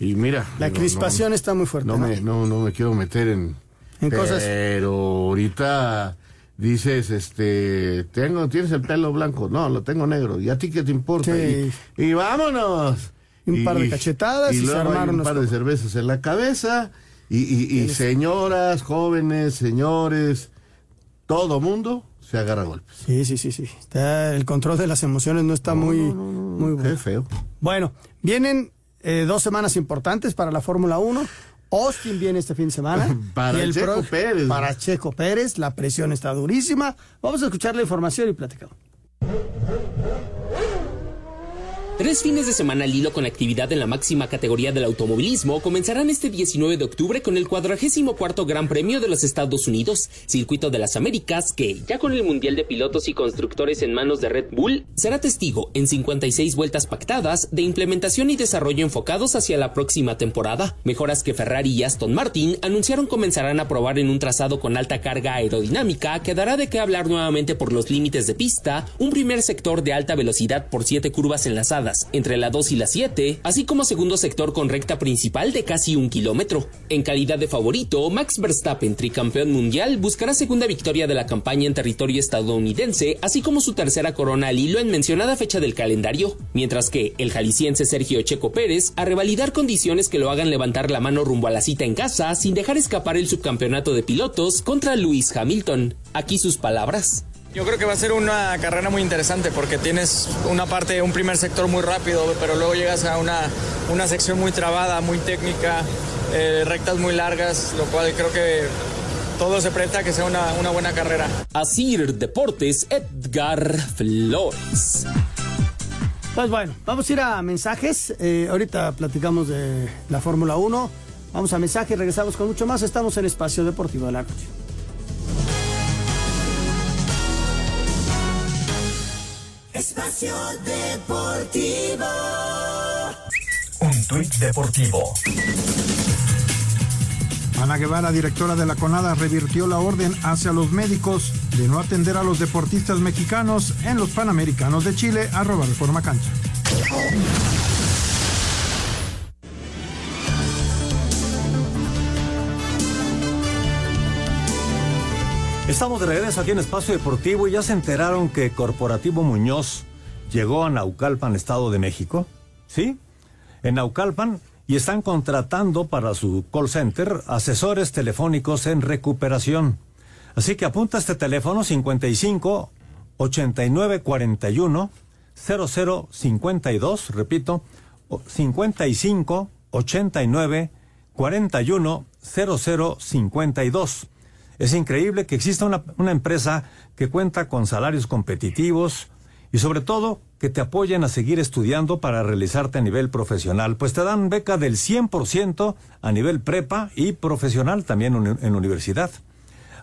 Y 0.00 0.14
mira... 0.14 0.46
La 0.58 0.66
digo, 0.70 0.80
crispación 0.80 1.30
no- 1.30 1.34
está 1.34 1.54
muy 1.54 1.66
fuerte. 1.66 1.86
No 1.86 1.98
¿no? 1.98 2.08
me, 2.08 2.20
no, 2.20 2.46
no 2.46 2.60
me 2.60 2.72
quiero 2.72 2.94
meter 2.94 3.28
en, 3.28 3.54
En 4.00 4.10
cosas- 4.10 4.42
Pero 4.44 4.92
ahorita 4.92 6.16
dices, 6.56 7.10
este, 7.10 8.04
tengo, 8.12 8.48
tienes 8.48 8.72
el 8.72 8.80
pelo 8.82 9.12
blanco, 9.12 9.48
no, 9.48 9.68
lo 9.68 9.82
tengo 9.82 10.06
negro, 10.06 10.40
¿y 10.40 10.50
a 10.50 10.58
ti 10.58 10.70
qué 10.70 10.82
te 10.82 10.90
importa? 10.90 11.32
Sí. 11.34 11.70
Y, 11.96 12.02
y 12.04 12.12
vámonos. 12.14 13.12
Un 13.46 13.64
par 13.64 13.78
de 13.78 13.88
cachetadas 13.88 14.52
y 14.54 14.58
se 14.58 14.66
luego 14.66 14.80
hay 14.80 14.86
armaron 14.88 15.14
un 15.20 15.22
par 15.24 15.40
de 15.40 15.46
cervezas 15.46 15.94
en 15.96 16.06
la 16.06 16.20
cabeza 16.20 16.90
y, 17.30 17.38
y- 17.38 17.80
y 17.80 17.88
señoras, 17.88 18.82
jóvenes, 18.82 19.54
señores, 19.54 20.50
todo 21.28 21.60
mundo 21.60 22.04
se 22.20 22.38
agarra 22.38 22.64
golpes. 22.64 22.96
Sí, 23.06 23.24
sí, 23.24 23.38
sí, 23.38 23.52
sí. 23.52 23.64
Está, 23.78 24.34
el 24.34 24.44
control 24.44 24.76
de 24.78 24.86
las 24.88 25.02
emociones 25.04 25.44
no 25.44 25.54
está 25.54 25.74
muy, 25.74 25.98
muy 25.98 26.72
bueno. 26.72 26.90
Qué 26.90 26.96
feo. 26.96 27.24
Bueno, 27.60 27.92
vienen 28.22 28.72
eh, 29.00 29.24
dos 29.28 29.42
semanas 29.42 29.76
importantes 29.76 30.34
para 30.34 30.50
la 30.50 30.60
Fórmula 30.60 30.98
1. 30.98 31.24
Austin 31.70 32.18
viene 32.18 32.38
este 32.38 32.54
fin 32.54 32.66
de 32.66 32.70
semana. 32.72 33.14
Para 33.34 33.58
Y 33.58 33.60
el 33.60 33.74
Checo 33.74 33.86
pro- 34.00 34.02
Pérez. 34.04 34.48
Para 34.48 34.76
Checo 34.76 35.12
Pérez, 35.12 35.58
la 35.58 35.74
presión 35.74 36.12
está 36.12 36.32
durísima. 36.32 36.96
Vamos 37.20 37.42
a 37.42 37.46
escuchar 37.46 37.76
la 37.76 37.82
información 37.82 38.28
y 38.30 38.32
platicamos. 38.32 38.74
Tres 41.98 42.22
fines 42.22 42.46
de 42.46 42.52
semana 42.52 42.84
al 42.84 42.94
hilo 42.94 43.12
con 43.12 43.26
actividad 43.26 43.72
en 43.72 43.80
la 43.80 43.88
máxima 43.88 44.28
categoría 44.28 44.70
del 44.70 44.84
automovilismo 44.84 45.60
comenzarán 45.60 46.10
este 46.10 46.30
19 46.30 46.76
de 46.76 46.84
octubre 46.84 47.22
con 47.22 47.36
el 47.36 47.48
44 47.48 48.46
Gran 48.46 48.68
Premio 48.68 49.00
de 49.00 49.08
los 49.08 49.24
Estados 49.24 49.66
Unidos, 49.66 50.08
Circuito 50.26 50.70
de 50.70 50.78
las 50.78 50.94
Américas, 50.94 51.52
que, 51.52 51.80
ya 51.88 51.98
con 51.98 52.12
el 52.12 52.22
Mundial 52.22 52.54
de 52.54 52.62
Pilotos 52.62 53.08
y 53.08 53.14
Constructores 53.14 53.82
en 53.82 53.94
manos 53.94 54.20
de 54.20 54.28
Red 54.28 54.44
Bull, 54.52 54.86
será 54.94 55.20
testigo 55.20 55.72
en 55.74 55.88
56 55.88 56.54
vueltas 56.54 56.86
pactadas 56.86 57.48
de 57.50 57.62
implementación 57.62 58.30
y 58.30 58.36
desarrollo 58.36 58.84
enfocados 58.84 59.34
hacia 59.34 59.58
la 59.58 59.74
próxima 59.74 60.16
temporada. 60.18 60.76
Mejoras 60.84 61.24
que 61.24 61.34
Ferrari 61.34 61.70
y 61.72 61.82
Aston 61.82 62.14
Martin 62.14 62.58
anunciaron 62.62 63.08
comenzarán 63.08 63.58
a 63.58 63.66
probar 63.66 63.98
en 63.98 64.08
un 64.08 64.20
trazado 64.20 64.60
con 64.60 64.76
alta 64.76 65.00
carga 65.00 65.34
aerodinámica 65.34 66.22
que 66.22 66.36
dará 66.36 66.56
de 66.56 66.68
qué 66.68 66.78
hablar 66.78 67.08
nuevamente 67.08 67.56
por 67.56 67.72
los 67.72 67.90
límites 67.90 68.28
de 68.28 68.36
pista, 68.36 68.86
un 69.00 69.10
primer 69.10 69.42
sector 69.42 69.82
de 69.82 69.94
alta 69.94 70.14
velocidad 70.14 70.70
por 70.70 70.84
siete 70.84 71.10
curvas 71.10 71.44
enlazadas 71.46 71.87
entre 72.12 72.36
la 72.36 72.50
2 72.50 72.72
y 72.72 72.76
la 72.76 72.86
7, 72.86 73.40
así 73.42 73.64
como 73.64 73.84
segundo 73.84 74.16
sector 74.16 74.52
con 74.52 74.68
recta 74.68 74.98
principal 74.98 75.52
de 75.52 75.64
casi 75.64 75.96
un 75.96 76.10
kilómetro. 76.10 76.68
En 76.88 77.02
calidad 77.02 77.38
de 77.38 77.48
favorito, 77.48 78.08
Max 78.10 78.38
Verstappen, 78.38 78.94
tricampeón 78.94 79.52
mundial, 79.52 79.96
buscará 79.98 80.34
segunda 80.34 80.66
victoria 80.66 81.06
de 81.06 81.14
la 81.14 81.26
campaña 81.26 81.66
en 81.66 81.74
territorio 81.74 82.20
estadounidense, 82.20 83.18
así 83.22 83.42
como 83.42 83.60
su 83.60 83.74
tercera 83.74 84.14
corona 84.14 84.48
al 84.48 84.58
hilo 84.58 84.78
en 84.78 84.90
mencionada 84.90 85.36
fecha 85.36 85.60
del 85.60 85.74
calendario, 85.74 86.36
mientras 86.52 86.90
que 86.90 87.14
el 87.18 87.30
jalisciense 87.30 87.84
Sergio 87.84 88.22
Checo 88.22 88.52
Pérez 88.52 88.92
a 88.96 89.04
revalidar 89.04 89.52
condiciones 89.52 90.08
que 90.08 90.18
lo 90.18 90.30
hagan 90.30 90.50
levantar 90.50 90.90
la 90.90 91.00
mano 91.00 91.24
rumbo 91.24 91.46
a 91.46 91.50
la 91.50 91.60
cita 91.60 91.84
en 91.84 91.94
casa 91.94 92.34
sin 92.34 92.54
dejar 92.54 92.76
escapar 92.76 93.16
el 93.16 93.28
subcampeonato 93.28 93.94
de 93.94 94.02
pilotos 94.02 94.62
contra 94.62 94.96
Lewis 94.96 95.34
Hamilton. 95.36 95.94
Aquí 96.12 96.38
sus 96.38 96.56
palabras. 96.56 97.24
Yo 97.54 97.64
creo 97.64 97.78
que 97.78 97.86
va 97.86 97.94
a 97.94 97.96
ser 97.96 98.12
una 98.12 98.56
carrera 98.60 98.90
muy 98.90 99.00
interesante 99.00 99.50
porque 99.50 99.78
tienes 99.78 100.28
una 100.50 100.66
parte, 100.66 101.00
un 101.00 101.12
primer 101.12 101.36
sector 101.38 101.66
muy 101.66 101.82
rápido, 101.82 102.34
pero 102.40 102.56
luego 102.56 102.74
llegas 102.74 103.04
a 103.06 103.16
una, 103.18 103.40
una 103.90 104.06
sección 104.06 104.38
muy 104.38 104.52
trabada, 104.52 105.00
muy 105.00 105.18
técnica, 105.18 105.82
eh, 106.34 106.64
rectas 106.66 106.98
muy 106.98 107.14
largas, 107.14 107.74
lo 107.78 107.84
cual 107.86 108.12
creo 108.12 108.30
que 108.32 108.64
todo 109.38 109.60
se 109.62 109.70
presta 109.70 110.00
a 110.00 110.02
que 110.04 110.12
sea 110.12 110.26
una, 110.26 110.52
una 110.60 110.70
buena 110.70 110.92
carrera. 110.92 111.26
Asir 111.54 112.14
Deportes, 112.14 112.86
Edgar 112.90 113.78
Flores. 113.96 115.06
Pues 116.34 116.50
bueno, 116.50 116.74
vamos 116.84 117.08
a 117.08 117.12
ir 117.12 117.20
a 117.20 117.42
mensajes. 117.42 118.14
Eh, 118.20 118.46
ahorita 118.50 118.92
platicamos 118.92 119.48
de 119.48 119.88
la 120.10 120.20
Fórmula 120.20 120.56
1. 120.56 120.90
Vamos 121.32 121.52
a 121.52 121.58
mensajes, 121.58 121.98
regresamos 121.98 122.36
con 122.36 122.46
mucho 122.46 122.66
más. 122.66 122.82
Estamos 122.82 123.16
en 123.16 123.24
Espacio 123.24 123.64
Deportivo 123.64 124.06
de 124.06 124.12
la 124.12 124.22
Noche. 124.22 124.57
Espacio 129.78 130.34
Deportivo. 130.64 132.04
Un 133.78 134.06
tuit 134.08 134.34
deportivo. 134.38 135.14
Ana 137.62 137.76
Guevara, 137.76 138.10
directora 138.10 138.56
de 138.56 138.66
la 138.66 138.74
CONADA, 138.74 139.14
revirtió 139.14 139.68
la 139.68 139.78
orden 139.78 140.12
hacia 140.24 140.52
los 140.52 140.72
médicos 140.72 141.32
de 141.56 141.68
no 141.68 141.78
atender 141.78 142.16
a 142.16 142.24
los 142.24 142.40
deportistas 142.40 142.98
mexicanos 142.98 143.72
en 143.84 143.98
los 143.98 144.10
Panamericanos 144.10 144.82
de 144.84 144.96
Chile, 144.96 145.30
arroba 145.32 145.64
Reforma 145.64 146.02
Cancha. 146.02 146.30
Estamos 155.78 156.00
de 156.00 156.06
regreso 156.06 156.40
aquí 156.40 156.50
en 156.50 156.58
Espacio 156.58 156.92
Deportivo 156.92 157.46
y 157.46 157.52
ya 157.52 157.62
se 157.62 157.72
enteraron 157.72 158.30
que 158.30 158.50
Corporativo 158.50 159.22
Muñoz 159.22 159.84
llegó 160.32 160.64
a 160.64 160.70
Naucalpan, 160.70 161.36
Estado 161.36 161.70
de 161.70 161.78
México. 161.78 162.26
¿Sí? 162.66 162.98
En 163.62 163.76
Naucalpan 163.76 164.40
y 164.66 164.74
están 164.74 165.02
contratando 165.02 165.86
para 165.86 166.14
su 166.14 166.44
call 166.52 166.68
center 166.68 167.22
asesores 167.28 167.92
telefónicos 167.92 168.66
en 168.66 168.80
recuperación. 168.80 169.78
Así 170.34 170.56
que 170.56 170.64
apunta 170.64 170.98
este 170.98 171.14
teléfono 171.14 171.62
55 171.62 172.72
89 173.18 174.00
41 174.00 174.90
00 175.36 176.08
52, 176.10 177.10
repito, 177.10 177.62
55 178.26 179.48
89 179.70 180.70
41 181.12 182.04
00 182.20 182.96
52. 182.98 184.08
Es 184.58 184.74
increíble 184.74 185.26
que 185.26 185.36
exista 185.36 185.64
una, 185.64 186.10
empresa 186.10 186.64
que 186.96 187.08
cuenta 187.08 187.48
con 187.48 187.66
salarios 187.66 188.06
competitivos 188.06 189.08
y 189.52 189.58
sobre 189.58 189.80
todo 189.80 190.20
que 190.38 190.50
te 190.50 190.60
apoyen 190.60 191.04
a 191.04 191.08
seguir 191.08 191.38
estudiando 191.38 192.00
para 192.00 192.22
realizarte 192.22 192.78
a 192.78 192.82
nivel 192.82 193.08
profesional, 193.08 193.76
pues 193.76 193.92
te 193.92 194.02
dan 194.02 194.28
beca 194.30 194.58
del 194.58 194.74
100% 194.74 195.74
a 196.02 196.12
nivel 196.12 196.40
prepa 196.40 196.90
y 196.96 197.12
profesional 197.12 197.84
también 197.84 198.36
en 198.40 198.54
universidad. 198.54 199.10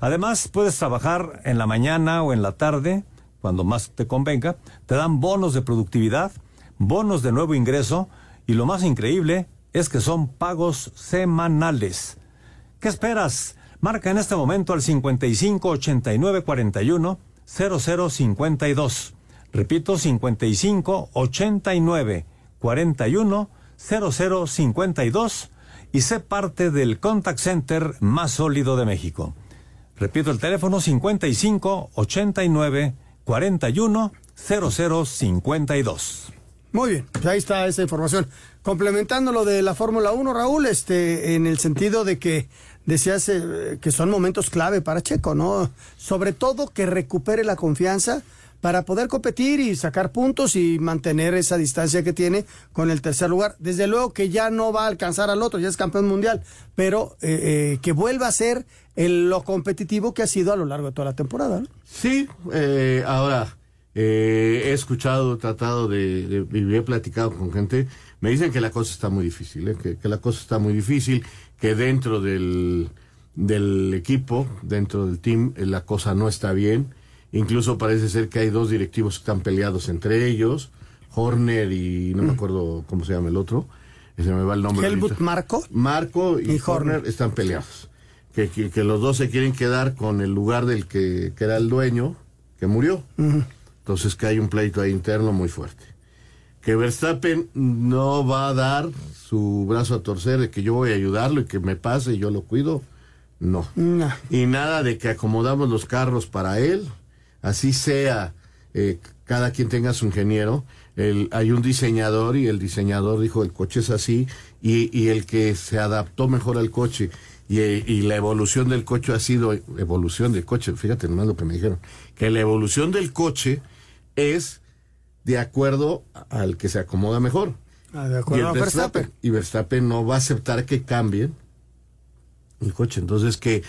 Además, 0.01 0.49
puedes 0.49 0.77
trabajar 0.77 1.41
en 1.45 1.57
la 1.57 1.67
mañana 1.67 2.21
o 2.21 2.33
en 2.33 2.41
la 2.41 2.51
tarde, 2.51 3.03
cuando 3.41 3.63
más 3.63 3.91
te 3.91 4.07
convenga, 4.07 4.57
te 4.85 4.95
dan 4.95 5.19
bonos 5.19 5.53
de 5.53 5.61
productividad, 5.61 6.31
bonos 6.77 7.23
de 7.23 7.31
nuevo 7.31 7.55
ingreso 7.55 8.09
y 8.45 8.53
lo 8.53 8.65
más 8.65 8.83
increíble 8.83 9.47
es 9.73 9.89
que 9.89 10.01
son 10.01 10.27
pagos 10.27 10.91
semanales. 10.95 12.17
¿Qué 12.79 12.89
esperas? 12.89 13.55
Marca 13.79 14.11
en 14.11 14.17
este 14.17 14.35
momento 14.35 14.73
al 14.73 14.81
55 14.81 15.69
89 15.69 16.43
41 16.43 17.19
0052. 17.45 19.13
Repito, 19.53 19.97
55 19.97 21.09
89 21.13 22.25
41 22.59 23.49
0052 23.77 25.51
y 25.91 26.01
sé 26.01 26.19
parte 26.19 26.71
del 26.71 26.99
contact 26.99 27.39
center 27.39 27.95
más 27.99 28.31
sólido 28.31 28.75
de 28.75 28.85
México. 28.85 29.33
Repito 29.97 30.31
el 30.31 30.39
teléfono 30.39 30.81
55 30.81 31.91
89 31.93 32.95
41 33.23 34.11
0052. 34.35 36.33
Muy 36.73 36.89
bien, 36.89 37.05
pues 37.13 37.25
ahí 37.25 37.37
está 37.37 37.65
esa 37.67 37.83
información. 37.83 38.27
Complementando 38.61 39.31
lo 39.31 39.45
de 39.45 39.61
la 39.61 39.75
Fórmula 39.75 40.11
1, 40.11 40.33
Raúl, 40.33 40.65
este, 40.65 41.35
en 41.35 41.47
el 41.47 41.57
sentido 41.57 42.03
de 42.03 42.19
que 42.19 42.49
decías 42.85 43.29
eh, 43.29 43.77
que 43.81 43.91
son 43.91 44.09
momentos 44.09 44.49
clave 44.49 44.81
para 44.81 45.01
Checo, 45.01 45.35
¿no? 45.35 45.71
Sobre 45.97 46.33
todo 46.33 46.67
que 46.67 46.85
recupere 46.85 47.43
la 47.43 47.55
confianza 47.55 48.23
para 48.65 48.81
poder 48.81 49.07
competir 49.07 49.59
y 49.59 49.75
sacar 49.75 50.11
puntos 50.11 50.55
y 50.55 50.79
mantener 50.79 51.35
esa 51.35 51.55
distancia 51.55 52.03
que 52.03 52.13
tiene 52.13 52.45
con 52.73 52.89
el 52.89 52.99
tercer 52.99 53.29
lugar. 53.29 53.55
Desde 53.59 53.85
luego 53.85 54.11
que 54.11 54.29
ya 54.29 54.49
no 54.49 54.73
va 54.73 54.85
a 54.85 54.87
alcanzar 54.87 55.29
al 55.29 55.43
otro, 55.43 55.59
ya 55.59 55.69
es 55.69 55.77
campeón 55.77 56.07
mundial, 56.07 56.41
pero 56.73 57.15
eh, 57.21 57.73
eh, 57.75 57.79
que 57.83 57.91
vuelva 57.91 58.25
a 58.25 58.31
ser 58.31 58.65
el, 58.95 59.29
lo 59.29 59.43
competitivo 59.43 60.15
que 60.15 60.23
ha 60.23 60.27
sido 60.27 60.51
a 60.51 60.55
lo 60.55 60.65
largo 60.65 60.87
de 60.87 60.93
toda 60.93 61.05
la 61.05 61.15
temporada. 61.15 61.61
¿no? 61.61 61.67
Sí, 61.83 62.27
eh, 62.53 63.03
ahora 63.05 63.55
he 63.93 64.73
escuchado, 64.73 65.37
tratado 65.37 65.87
de, 65.87 66.45
de, 66.45 66.77
he 66.77 66.81
platicado 66.81 67.31
con 67.37 67.53
gente, 67.53 67.87
me 68.19 68.31
dicen 68.31 68.51
que 68.51 68.61
la 68.61 68.71
cosa 68.71 68.91
está 68.91 69.09
muy 69.09 69.23
difícil, 69.23 69.77
que, 69.77 69.97
que 69.97 70.09
la 70.09 70.17
cosa 70.17 70.41
está 70.41 70.57
muy 70.57 70.73
difícil, 70.73 71.23
que 71.59 71.75
dentro 71.75 72.21
del, 72.21 72.89
del 73.35 73.93
equipo, 73.93 74.47
dentro 74.61 75.05
del 75.05 75.19
team, 75.19 75.53
la 75.57 75.85
cosa 75.85 76.15
no 76.15 76.27
está 76.27 76.53
bien 76.53 76.93
Incluso 77.35 77.77
parece 77.77 78.07
ser 78.07 78.29
que 78.29 78.39
hay 78.39 78.49
dos 78.49 78.69
directivos 78.69 79.15
que 79.15 79.23
están 79.23 79.41
peleados 79.41 79.89
entre 79.89 80.25
ellos, 80.25 80.71
Horner 81.13 81.69
y 81.73 82.13
no 82.15 82.23
me 82.23 82.31
mm. 82.31 82.35
acuerdo 82.35 82.85
cómo 82.87 83.03
se 83.03 83.11
llama 83.11 83.27
el 83.27 83.35
otro, 83.35 83.67
se 84.15 84.31
me 84.31 84.43
va 84.43 84.53
el 84.53 84.61
nombre. 84.61 84.87
Helmut 84.87 85.17
Marco. 85.19 85.61
Marco 85.69 86.39
y, 86.39 86.61
Horner 86.65 87.03
están 87.05 87.31
peleados. 87.31 87.89
Que, 88.33 88.49
que, 88.49 88.83
los 88.85 89.01
dos 89.01 89.17
se 89.17 89.29
quieren 89.29 89.51
quedar 89.51 89.95
con 89.95 90.21
el 90.21 90.33
lugar 90.33 90.65
del 90.65 90.87
que, 90.87 91.33
que 91.35 91.43
era 91.43 91.57
el 91.57 91.67
dueño, 91.67 92.15
que 92.57 92.67
murió. 92.67 93.03
Entonces 93.17 94.15
que 94.15 94.27
hay 94.27 94.39
un 94.39 94.47
pleito 94.47 94.79
ahí 94.79 94.91
interno 94.91 95.33
muy 95.33 95.49
fuerte. 95.49 95.83
Que 96.65 96.75
Verstappen 96.75 97.49
no 97.53 98.27
va 98.27 98.49
a 98.49 98.53
dar 98.53 98.89
su 99.13 99.65
brazo 99.69 99.95
a 99.95 100.03
torcer 100.03 100.39
de 100.39 100.49
que 100.49 100.63
yo 100.63 100.73
voy 100.73 100.91
a 100.91 100.95
ayudarlo 100.95 101.41
y 101.41 101.45
que 101.45 101.59
me 101.59 101.75
pase 101.75 102.13
y 102.13 102.17
yo 102.17 102.31
lo 102.31 102.41
cuido. 102.41 102.81
No. 103.39 103.67
no. 103.75 104.11
Y 104.29 104.45
nada 104.47 104.81
de 104.81 104.97
que 104.97 105.09
acomodamos 105.09 105.69
los 105.69 105.85
carros 105.85 106.25
para 106.25 106.59
él 106.59 106.89
así 107.45 107.73
sea, 107.73 108.33
eh, 108.73 108.99
cada 109.23 109.51
quien 109.51 109.69
tenga 109.69 109.93
su 109.93 110.05
ingeniero. 110.07 110.65
El, 110.95 111.29
hay 111.31 111.51
un 111.51 111.61
diseñador 111.61 112.35
y 112.37 112.47
el 112.47 112.57
diseñador 112.57 113.19
dijo 113.19 113.43
el 113.43 113.53
coche 113.53 113.81
es 113.81 113.89
así 113.89 114.27
y, 114.61 114.89
y 114.97 115.09
el 115.09 115.25
que 115.25 115.55
se 115.55 115.77
adaptó 115.77 116.27
mejor 116.27 116.57
al 116.57 116.71
coche 116.71 117.11
y, 117.47 117.59
y, 117.59 118.01
la 118.01 118.15
evolución 118.15 118.69
del 118.69 118.85
coche 118.85 119.13
ha 119.13 119.19
sido 119.19 119.53
evolución 119.53 120.31
del 120.31 120.45
coche. 120.45 120.73
Fíjate 120.73 121.07
nomás 121.07 121.27
lo 121.27 121.35
que 121.35 121.45
me 121.45 121.53
dijeron, 121.53 121.77
que 122.15 122.31
la 122.31 122.39
evolución 122.39 122.91
del 122.91 123.13
coche 123.13 123.61
es 124.15 124.61
de 125.25 125.37
acuerdo 125.37 126.03
al 126.29 126.55
que 126.55 126.69
se 126.69 126.79
acomoda 126.79 127.19
mejor. 127.19 127.53
Ah, 127.93 128.07
de 128.07 128.19
acuerdo 128.19 128.55
y 128.55 128.59
Verstappen, 128.59 129.11
Y 129.21 129.29
Verstappen 129.29 129.87
no 129.87 130.05
va 130.05 130.15
a 130.15 130.17
aceptar 130.19 130.65
que 130.65 130.83
cambien 130.83 131.33
el 132.61 132.73
coche. 132.73 133.01
Entonces 133.01 133.37
que 133.37 133.63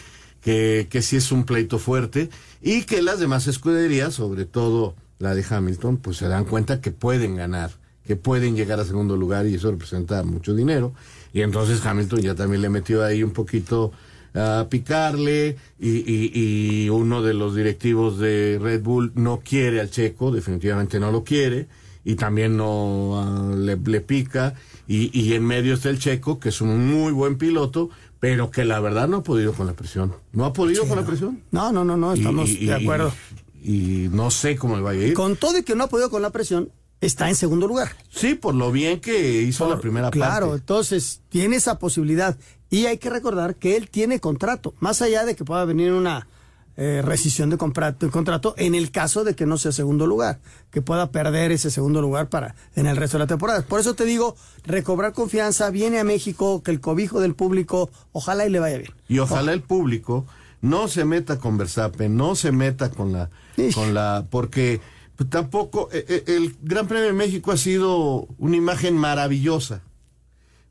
que, 0.46 0.86
que 0.88 1.02
sí 1.02 1.16
es 1.16 1.32
un 1.32 1.42
pleito 1.42 1.80
fuerte 1.80 2.30
y 2.62 2.82
que 2.82 3.02
las 3.02 3.18
demás 3.18 3.48
escuderías, 3.48 4.14
sobre 4.14 4.44
todo 4.44 4.94
la 5.18 5.34
de 5.34 5.44
Hamilton, 5.48 5.96
pues 5.96 6.18
se 6.18 6.28
dan 6.28 6.44
cuenta 6.44 6.80
que 6.80 6.92
pueden 6.92 7.34
ganar, 7.34 7.72
que 8.04 8.14
pueden 8.14 8.54
llegar 8.54 8.78
a 8.78 8.84
segundo 8.84 9.16
lugar 9.16 9.48
y 9.48 9.56
eso 9.56 9.72
representa 9.72 10.22
mucho 10.22 10.54
dinero. 10.54 10.92
Y 11.32 11.42
entonces 11.42 11.84
Hamilton 11.84 12.20
ya 12.20 12.36
también 12.36 12.62
le 12.62 12.68
metió 12.68 13.04
ahí 13.04 13.24
un 13.24 13.32
poquito 13.32 13.90
a 14.36 14.66
picarle 14.68 15.56
y, 15.80 15.88
y, 15.88 16.30
y, 16.34 16.88
uno 16.90 17.22
de 17.22 17.34
los 17.34 17.54
directivos 17.54 18.18
de 18.18 18.58
Red 18.60 18.82
Bull 18.82 19.12
no 19.14 19.40
quiere 19.42 19.80
al 19.80 19.90
checo, 19.90 20.30
definitivamente 20.30 21.00
no 21.00 21.10
lo 21.10 21.24
quiere 21.24 21.66
y 22.04 22.14
también 22.14 22.56
no 22.56 23.52
uh, 23.52 23.56
le, 23.56 23.76
le, 23.76 24.00
pica 24.00 24.54
y, 24.86 25.10
y 25.18 25.32
en 25.32 25.44
medio 25.44 25.74
está 25.74 25.88
el 25.88 25.98
checo 25.98 26.38
que 26.38 26.50
es 26.50 26.60
un 26.60 26.86
muy 26.86 27.12
buen 27.12 27.36
piloto 27.36 27.90
pero 28.20 28.50
que 28.50 28.64
la 28.64 28.80
verdad 28.80 29.08
no 29.08 29.18
ha 29.18 29.22
podido 29.22 29.52
con 29.52 29.66
la 29.66 29.74
presión. 29.74 30.14
¿No 30.32 30.44
ha 30.44 30.52
podido 30.52 30.86
con 30.86 30.96
la 30.96 31.04
presión? 31.04 31.42
No, 31.50 31.72
no, 31.72 31.84
no, 31.84 31.96
no, 31.96 32.12
estamos 32.12 32.58
de 32.58 32.74
acuerdo. 32.74 33.12
Y, 33.62 34.08
no 34.10 34.30
sé 34.30 34.56
cómo 34.56 34.76
le 34.76 34.82
vaya 34.82 35.00
a 35.00 35.04
ir. 35.06 35.14
Con 35.14 35.36
todo 35.36 35.58
y 35.58 35.62
que 35.62 35.74
no 35.74 35.84
ha 35.84 35.88
podido 35.88 36.10
con 36.10 36.22
la 36.22 36.30
presión, 36.30 36.70
está 37.00 37.28
en 37.28 37.34
segundo 37.34 37.66
lugar. 37.66 37.96
Sí, 38.08 38.34
por 38.34 38.54
lo 38.54 38.72
bien 38.72 39.00
que 39.00 39.42
hizo 39.42 39.68
la 39.68 39.78
primera 39.80 40.10
claro, 40.10 40.30
parte. 40.30 40.40
Claro, 40.40 40.54
entonces 40.54 41.20
tiene 41.28 41.56
esa 41.56 41.78
posibilidad. 41.78 42.36
Y 42.70 42.86
hay 42.86 42.98
que 42.98 43.10
recordar 43.10 43.56
que 43.56 43.76
él 43.76 43.88
tiene 43.90 44.20
contrato, 44.20 44.74
más 44.80 45.02
allá 45.02 45.24
de 45.24 45.36
que 45.36 45.44
pueda 45.44 45.64
venir 45.64 45.92
una 45.92 46.26
eh, 46.78 47.00
rescisión 47.02 47.48
de 47.48 47.56
contrato, 47.56 48.10
contrato 48.10 48.54
en 48.58 48.74
el 48.74 48.90
caso 48.90 49.24
de 49.24 49.34
que 49.34 49.46
no 49.46 49.56
sea 49.56 49.72
segundo 49.72 50.06
lugar, 50.06 50.40
que 50.70 50.82
pueda 50.82 51.10
perder 51.10 51.50
ese 51.50 51.70
segundo 51.70 52.02
lugar 52.02 52.28
para 52.28 52.54
en 52.74 52.86
el 52.86 52.96
resto 52.96 53.16
de 53.16 53.24
la 53.24 53.28
temporada. 53.28 53.62
Por 53.62 53.80
eso 53.80 53.94
te 53.94 54.04
digo, 54.04 54.36
recobrar 54.64 55.14
confianza, 55.14 55.70
viene 55.70 55.98
a 55.98 56.04
México, 56.04 56.62
que 56.62 56.72
el 56.72 56.80
cobijo 56.80 57.20
del 57.20 57.34
público, 57.34 57.88
ojalá 58.12 58.44
y 58.46 58.50
le 58.50 58.60
vaya 58.60 58.78
bien. 58.78 58.90
Y 59.08 59.20
ojalá 59.20 59.54
el 59.54 59.62
público 59.62 60.26
no 60.60 60.88
se 60.88 61.06
meta 61.06 61.38
con 61.38 61.56
Verstappen, 61.56 62.14
no 62.14 62.34
se 62.34 62.52
meta 62.52 62.90
con 62.90 63.10
la, 63.10 63.30
con 63.74 63.94
la, 63.94 64.26
porque 64.28 64.80
pues, 65.16 65.30
tampoco 65.30 65.88
eh, 65.92 66.04
eh, 66.08 66.24
el 66.26 66.56
Gran 66.62 66.88
Premio 66.88 67.06
de 67.06 67.12
México 67.14 67.52
ha 67.52 67.56
sido 67.56 68.26
una 68.38 68.56
imagen 68.56 68.96
maravillosa. 68.96 69.80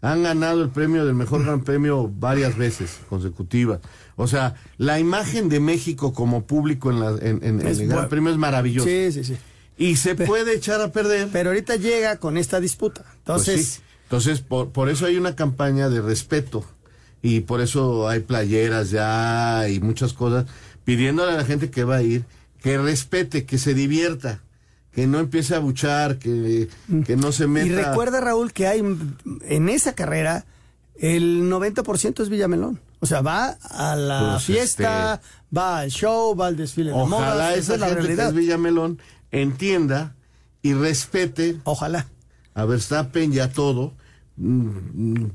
Han 0.06 0.24
ganado 0.24 0.62
el 0.62 0.70
premio 0.70 1.06
del 1.06 1.16
mejor 1.16 1.44
Gran 1.44 1.64
Premio 1.64 2.12
varias 2.20 2.58
veces 2.58 3.00
consecutivas. 3.10 3.80
O 4.16 4.28
sea, 4.28 4.56
la 4.78 5.00
imagen 5.00 5.50
de 5.50 5.60
México 5.60 6.14
como 6.14 6.46
público 6.46 6.92
en, 6.92 7.00
la, 7.00 7.10
en, 7.20 7.44
en 7.44 7.66
el 7.66 7.88
Gran 7.88 8.08
Premio 8.08 8.32
es 8.32 8.38
maravillosa. 8.38 8.88
Sí, 8.88 9.12
sí, 9.12 9.24
sí. 9.24 9.38
Y 9.78 9.96
se 9.98 10.16
puede 10.16 10.56
echar 10.56 10.80
a 10.82 10.92
perder. 10.92 11.30
Pero 11.32 11.50
ahorita 11.50 11.76
llega 11.76 12.18
con 12.18 12.38
esta 12.38 12.60
disputa. 12.60 13.04
Entonces, 13.18 13.56
pues 13.56 13.68
sí. 13.68 13.82
entonces 14.04 14.42
por, 14.42 14.70
por 14.70 14.90
eso 14.90 15.06
hay 15.06 15.18
una 15.18 15.36
campaña 15.36 15.90
de 15.90 16.02
respeto 16.02 16.64
y 17.22 17.42
por 17.42 17.60
eso 17.60 18.08
hay 18.08 18.20
playeras 18.20 18.92
ya 18.92 19.68
y 19.68 19.80
muchas 19.80 20.14
cosas 20.14 20.46
pidiéndole 20.84 21.34
a 21.34 21.38
la 21.38 21.46
gente 21.46 21.72
que 21.72 21.84
va 21.84 21.96
a 21.96 22.04
ir 22.04 22.24
que 22.62 22.80
respete, 22.80 23.46
que 23.46 23.60
se 23.60 23.76
divierta, 23.76 24.42
que 24.96 25.06
no 25.08 25.20
empiece 25.20 25.54
a 25.56 25.60
buchar, 25.60 26.18
que, 26.18 26.70
que 27.06 27.16
no 27.18 27.32
se 27.32 27.48
meta. 27.48 27.68
Y 27.68 27.72
recuerda, 27.72 28.22
Raúl, 28.22 28.54
que 28.54 28.66
hay 28.68 28.80
en 28.80 29.70
esa 29.70 29.94
carrera 29.94 30.46
el 30.96 31.44
90% 31.52 32.22
es 32.24 32.30
Villamelón. 32.30 32.80
O 33.02 33.06
sea, 33.06 33.22
va 33.22 33.58
a 33.62 33.96
la 33.98 34.32
Pues, 34.36 34.46
fiesta, 34.46 35.22
va 35.56 35.80
al 35.80 35.92
show, 35.92 36.36
va 36.36 36.48
al 36.48 36.56
desfile 36.56 36.92
de 36.92 36.96
Ojalá 36.96 37.34
modas. 37.34 37.58
esa 37.58 37.74
es 37.74 37.80
la 37.82 37.90
gente 37.90 38.16
que 38.16 38.22
es 38.24 38.34
Villamelón 38.34 39.00
entienda 39.32 40.16
y 40.62 40.74
respete 40.74 41.60
Ojalá. 41.66 42.08
a 42.54 42.64
Verstappen 42.66 43.34
y 43.34 43.40
a 43.40 43.52
todo, 43.52 43.94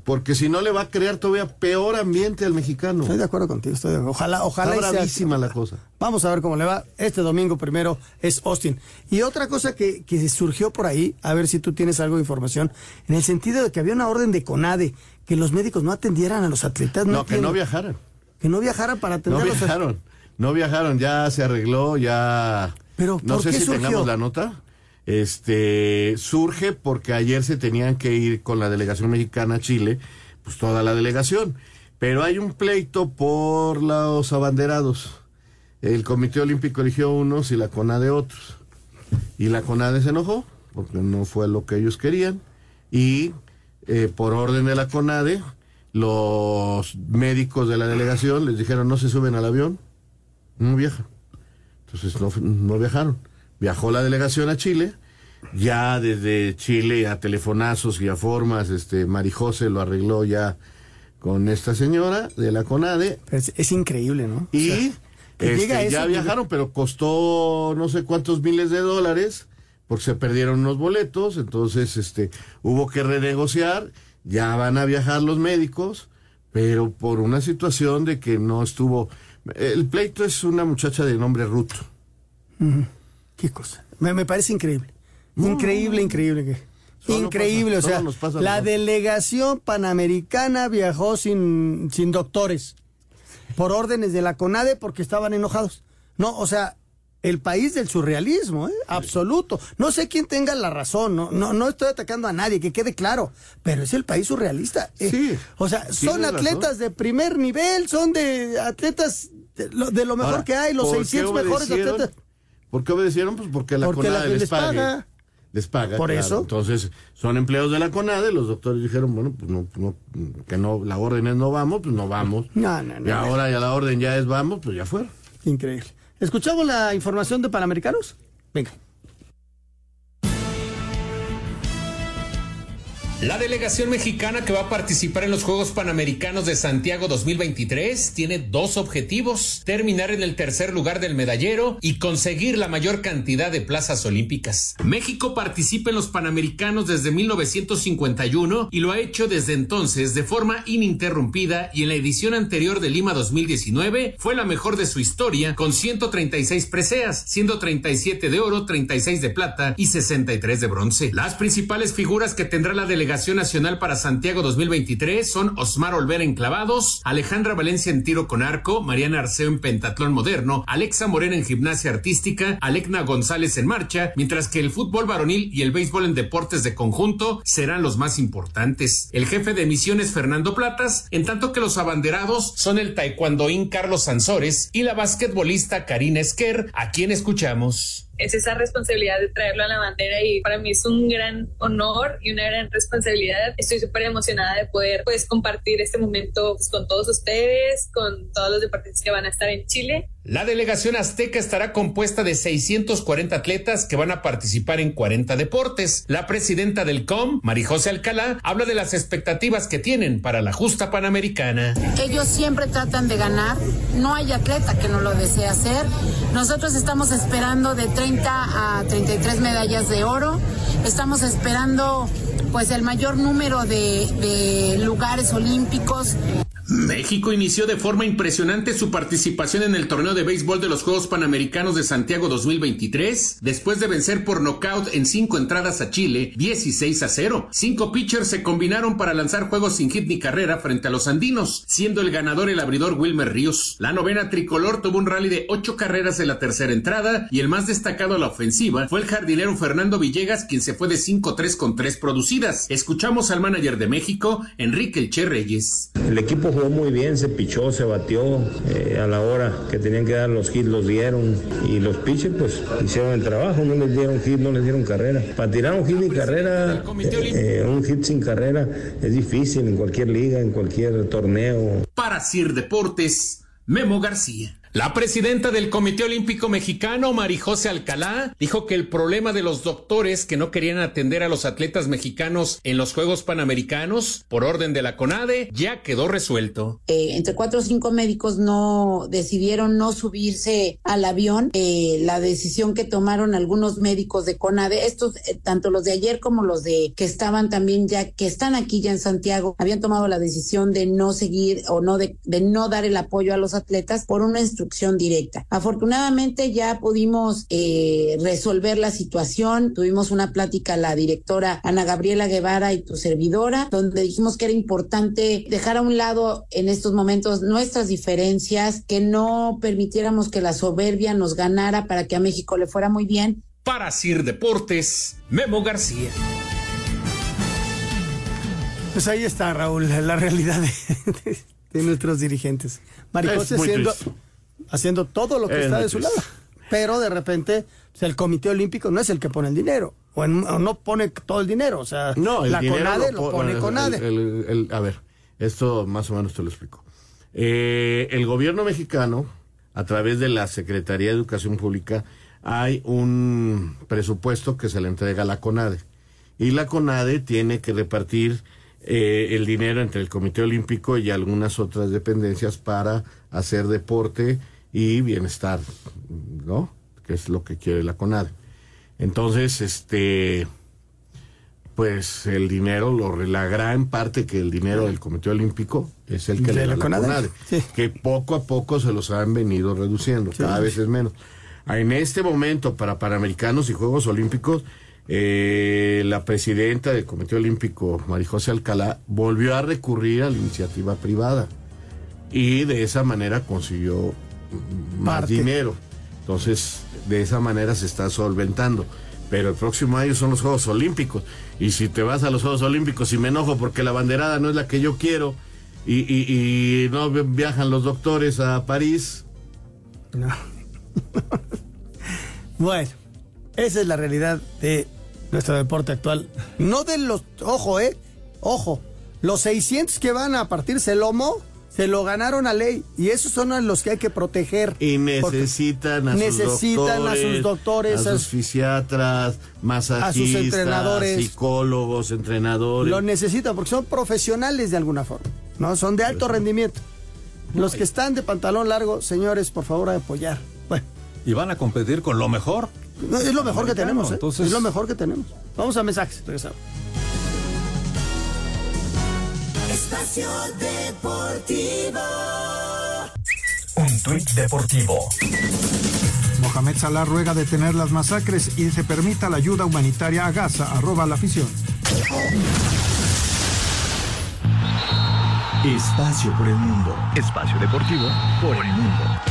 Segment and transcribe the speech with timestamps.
[0.03, 3.01] porque si no le va a crear todavía peor ambiente al mexicano.
[3.03, 3.73] Estoy de acuerdo contigo.
[3.75, 4.11] Estoy de acuerdo.
[4.11, 4.75] Ojalá, ojalá.
[4.75, 5.77] Está y sea- bravísima la cosa.
[5.99, 6.83] Vamos a ver cómo le va.
[6.97, 8.79] Este domingo primero es Austin.
[9.09, 12.21] Y otra cosa que, que surgió por ahí, a ver si tú tienes algo de
[12.21, 12.71] información,
[13.07, 14.93] en el sentido de que había una orden de CONADE,
[15.25, 17.05] que los médicos no atendieran a los atletas.
[17.05, 17.47] No, que entiendo.
[17.47, 17.97] no viajaran.
[18.39, 19.99] Que no viajaran para No atender a los viajaron,
[20.37, 22.73] no viajaron, ya se arregló, ya...
[22.95, 23.81] Pero, no ¿por sé qué si surgió?
[23.87, 24.61] tengamos la nota.
[25.05, 29.99] Este, surge porque ayer se tenían que ir con la delegación mexicana a Chile,
[30.43, 31.55] pues toda la delegación.
[31.99, 35.21] Pero hay un pleito por los abanderados.
[35.81, 38.57] El Comité Olímpico eligió unos y la CONADE otros.
[39.37, 42.41] Y la CONADE se enojó porque no fue lo que ellos querían.
[42.91, 43.33] Y
[43.87, 45.41] eh, por orden de la CONADE,
[45.93, 49.79] los médicos de la delegación les dijeron no se suben al avión,
[50.57, 51.07] no viajan.
[51.85, 53.17] Entonces no, no viajaron.
[53.61, 54.93] Viajó la delegación a Chile,
[55.53, 60.57] ya desde Chile a telefonazos y a formas, este Marijose lo arregló ya
[61.19, 63.19] con esta señora de la CONADE.
[63.29, 64.47] Es, es increíble, ¿no?
[64.51, 64.91] Y O sea,
[65.37, 69.47] que este, llega ya viajaron, pero costó no sé cuántos miles de dólares
[69.85, 72.31] porque se perdieron unos boletos, entonces este
[72.63, 73.91] hubo que renegociar,
[74.23, 76.09] ya van a viajar los médicos,
[76.51, 79.09] pero por una situación de que no estuvo
[79.53, 81.73] el pleito es una muchacha de nombre Ruth.
[83.41, 83.83] Qué cosa.
[83.99, 84.93] Me, me parece increíble.
[85.35, 86.45] increíble, increíble.
[86.45, 86.71] que-
[87.03, 87.77] Solo increíble.
[87.81, 92.75] pasa- o sea, la delegación panamericana viajó sin, sin doctores.
[93.55, 95.83] Por órdenes de la CONADE porque estaban enojados.
[96.17, 96.77] No, o sea,
[97.23, 98.73] el país del surrealismo, ¿eh?
[98.87, 99.59] absoluto.
[99.77, 102.93] No sé quién tenga la razón, no, no, no estoy atacando a nadie, que quede
[102.93, 103.31] claro,
[103.63, 104.91] pero es el país surrealista.
[104.99, 105.09] eh.
[105.09, 106.77] Sí, O sea, son atletas razón.
[106.79, 110.85] de primer nivel, son de atletas de lo, de lo mejor Ahora, que hay, los
[110.87, 112.11] ¿por qué 600 mejores atletas.
[112.71, 113.35] ¿Por qué obedecieron?
[113.35, 114.77] Pues porque la Porque la CONADE que les, pague.
[114.79, 115.07] paga.
[115.53, 115.97] Les paga.
[115.97, 116.25] Por claro.
[116.25, 116.39] eso.
[116.39, 119.93] Entonces, son empleados de la CONADE, los doctores dijeron, bueno, pues no, no,
[120.47, 122.47] que no, la orden es no vamos, pues no vamos.
[122.55, 123.07] No, no, no.
[123.07, 125.09] y ahora ya la orden ya es vamos, pues ya fuera.
[125.43, 125.85] Increíble.
[126.19, 128.15] ¿Escuchamos la información de Panamericanos?
[128.53, 128.71] Venga.
[133.21, 138.39] La delegación mexicana que va a participar en los Juegos Panamericanos de Santiago 2023 tiene
[138.39, 143.61] dos objetivos, terminar en el tercer lugar del medallero y conseguir la mayor cantidad de
[143.61, 144.73] plazas olímpicas.
[144.83, 150.63] México participa en los Panamericanos desde 1951 y lo ha hecho desde entonces de forma
[150.65, 155.53] ininterrumpida y en la edición anterior de Lima 2019 fue la mejor de su historia
[155.53, 161.11] con 136 preseas, siendo 37 de oro, 36 de plata y 63 de bronce.
[161.13, 166.33] Las principales figuras que tendrá la delegación nacional para Santiago 2023 son Osmar Olvera en
[166.33, 171.43] clavados, Alejandra Valencia en tiro con arco, Mariana Arceo en pentatlón moderno, Alexa Morena en
[171.43, 176.13] gimnasia artística, Alecna González en marcha, mientras que el fútbol varonil y el béisbol en
[176.13, 179.09] deportes de conjunto serán los más importantes.
[179.11, 184.05] El jefe de misiones Fernando Platas, en tanto que los abanderados son el taekwondoín Carlos
[184.05, 188.07] Sansores y la basquetbolista Karina Esquer, a quien escuchamos.
[188.21, 192.19] Es esa responsabilidad de traerlo a la bandera y para mí es un gran honor
[192.21, 193.55] y una gran responsabilidad.
[193.57, 198.51] Estoy súper emocionada de poder pues compartir este momento pues, con todos ustedes, con todos
[198.51, 203.35] los deportistas que van a estar en Chile La delegación azteca estará compuesta de 640
[203.35, 206.05] atletas que van a participar en 40 deportes.
[206.05, 210.91] La presidenta del COM, Marijose Alcalá, habla de las expectativas que tienen para la justa
[210.91, 211.73] panamericana.
[211.99, 213.57] Ellos siempre tratan de ganar,
[213.95, 215.87] no hay atleta que no lo desee hacer.
[216.33, 220.39] Nosotros estamos esperando de 30 a 33 medallas de oro,
[220.85, 222.07] estamos esperando
[222.51, 226.15] pues el mayor número de, de lugares olímpicos.
[226.71, 231.05] México inició de forma impresionante su participación en el torneo de béisbol de los Juegos
[231.05, 237.03] Panamericanos de Santiago 2023, después de vencer por nocaut en cinco entradas a Chile, 16
[237.03, 237.49] a 0.
[237.51, 241.65] Cinco pitchers se combinaron para lanzar juegos sin hit ni carrera frente a los andinos,
[241.67, 243.75] siendo el ganador el abridor Wilmer Ríos.
[243.79, 247.49] La novena tricolor tuvo un rally de ocho carreras en la tercera entrada y el
[247.49, 251.57] más destacado a la ofensiva fue el jardinero Fernando Villegas, quien se fue de 5-3
[251.57, 252.67] con tres producidas.
[252.69, 255.91] Escuchamos al manager de México, Enrique Elche Reyes.
[256.07, 260.13] El equipo muy bien, se pichó, se batió eh, a la hora que tenían que
[260.13, 261.35] dar los hits, los dieron
[261.67, 265.23] y los pitchers pues hicieron el trabajo, no les dieron hit, no les dieron carrera.
[265.35, 268.67] Para tirar un hit y carrera, eh, un hit sin carrera
[269.01, 271.83] es difícil en cualquier liga, en cualquier torneo.
[271.95, 274.60] Para Sir Deportes, Memo García.
[274.73, 280.25] La presidenta del Comité Olímpico Mexicano, Marijose Alcalá, dijo que el problema de los doctores
[280.25, 284.81] que no querían atender a los atletas mexicanos en los Juegos Panamericanos, por orden de
[284.81, 286.79] la CONADE, ya quedó resuelto.
[286.87, 291.49] Eh, entre cuatro o cinco médicos no decidieron no subirse al avión.
[291.51, 296.21] Eh, la decisión que tomaron algunos médicos de CONADE, estos, eh, tanto los de ayer
[296.21, 300.07] como los de que estaban también ya, que están aquí ya en Santiago, habían tomado
[300.07, 303.53] la decisión de no seguir o no de, de no dar el apoyo a los
[303.53, 304.60] atletas por una instrucción
[304.97, 305.45] directa.
[305.49, 309.73] Afortunadamente ya pudimos eh, resolver la situación.
[309.73, 314.53] Tuvimos una plática la directora Ana Gabriela Guevara y tu servidora, donde dijimos que era
[314.53, 320.53] importante dejar a un lado en estos momentos nuestras diferencias, que no permitiéramos que la
[320.53, 323.43] soberbia nos ganara para que a México le fuera muy bien.
[323.63, 326.09] Para Sir Deportes, Memo García.
[328.93, 331.37] Pues ahí está, Raúl, la realidad de,
[331.71, 332.81] de nuestros dirigentes.
[333.13, 333.93] Maricose siendo
[334.71, 336.15] haciendo todo lo que Es está de su lado.
[336.69, 339.93] Pero de repente, sea, el Comité Olímpico no es el que pone el dinero.
[340.13, 341.79] O, en- o no pone todo el dinero.
[341.79, 343.97] O sea, No, el la CONADE lo, po- pone CONADE.
[343.97, 344.99] el- el- a ver,
[345.39, 346.83] esto más o menos te lo explico.
[347.33, 349.25] Eh, el gobierno mexicano,
[349.73, 352.03] a través de la Secretaría de Educación Pública,
[352.43, 355.79] hay un presupuesto que se le entrega a la CONADE.
[356.39, 358.43] Y la CONADE tiene que repartir
[358.83, 364.39] eh, el dinero entre el Comité Olímpico y algunas otras dependencias para hacer deporte
[364.73, 365.59] y bienestar,
[366.45, 366.71] ¿no?
[367.05, 368.29] Que es lo que quiere la CONADE.
[368.99, 370.47] Entonces, este,
[371.75, 376.43] pues el dinero, lo, la gran parte que el dinero del Comité Olímpico es el
[376.43, 377.29] que De le da la la CONADE, CONADE,
[377.75, 381.13] que poco a poco se los han venido reduciendo, cada vez es menos.
[381.67, 384.63] En este momento, para Panamericanos y Juegos Olímpicos,
[385.07, 391.47] eh, la presidenta del Comité Olímpico, Marijose Alcalá, volvió a recurrir a la iniciativa privada
[392.31, 394.13] y de esa manera consiguió
[394.99, 395.33] más Parte.
[395.33, 395.75] dinero.
[396.21, 398.85] Entonces, de esa manera se está solventando.
[399.29, 401.23] Pero el próximo año son los Juegos Olímpicos.
[401.59, 404.49] Y si te vas a los Juegos Olímpicos y me enojo porque la banderada no
[404.49, 405.35] es la que yo quiero
[405.85, 409.23] y, y- y no vi- viajan los doctores a París.
[410.13, 410.27] No.
[412.57, 412.89] bueno,
[413.55, 414.87] esa es la realidad de
[415.31, 416.27] nuestro deporte actual.
[416.59, 417.23] No de los.
[417.41, 417.97] Ojo, ¿eh?
[418.41, 418.81] Ojo.
[419.21, 421.37] Los 600 que van a partirse el lomo
[421.75, 422.83] se lo ganaron a ley.
[422.97, 424.75] Y esos son a los que hay que proteger.
[424.79, 431.17] Y necesitan a necesitan sus a sus doctores, a a sus fisiatras, masajistas, entrenadores.
[431.17, 432.91] psicólogos, entrenadores.
[432.91, 435.25] Lo necesitan porque son profesionales de alguna forma.
[435.59, 435.75] ¿no?
[435.75, 436.79] Son de alto rendimiento.
[437.53, 440.37] Los que están de pantalón largo, señores, por favor, a apoyar.
[440.69, 440.85] Bueno,
[441.25, 442.69] Y van a competir con lo mejor.
[443.09, 444.13] no, es lo mejor que tenemos, ¿eh?
[444.15, 445.25] entonces- Es lo mejor que tenemos.
[445.57, 446.57] Vamos a mensajes, regresamos.
[449.91, 451.99] Espacio Deportivo.
[453.75, 455.09] Un tuit deportivo.
[456.39, 461.05] Mohamed Salah ruega detener las masacres y se permita la ayuda humanitaria a Gaza, arroba
[461.05, 461.47] la afición.
[465.65, 466.95] Espacio por el mundo.
[467.13, 468.07] Espacio deportivo
[468.39, 469.30] por el mundo.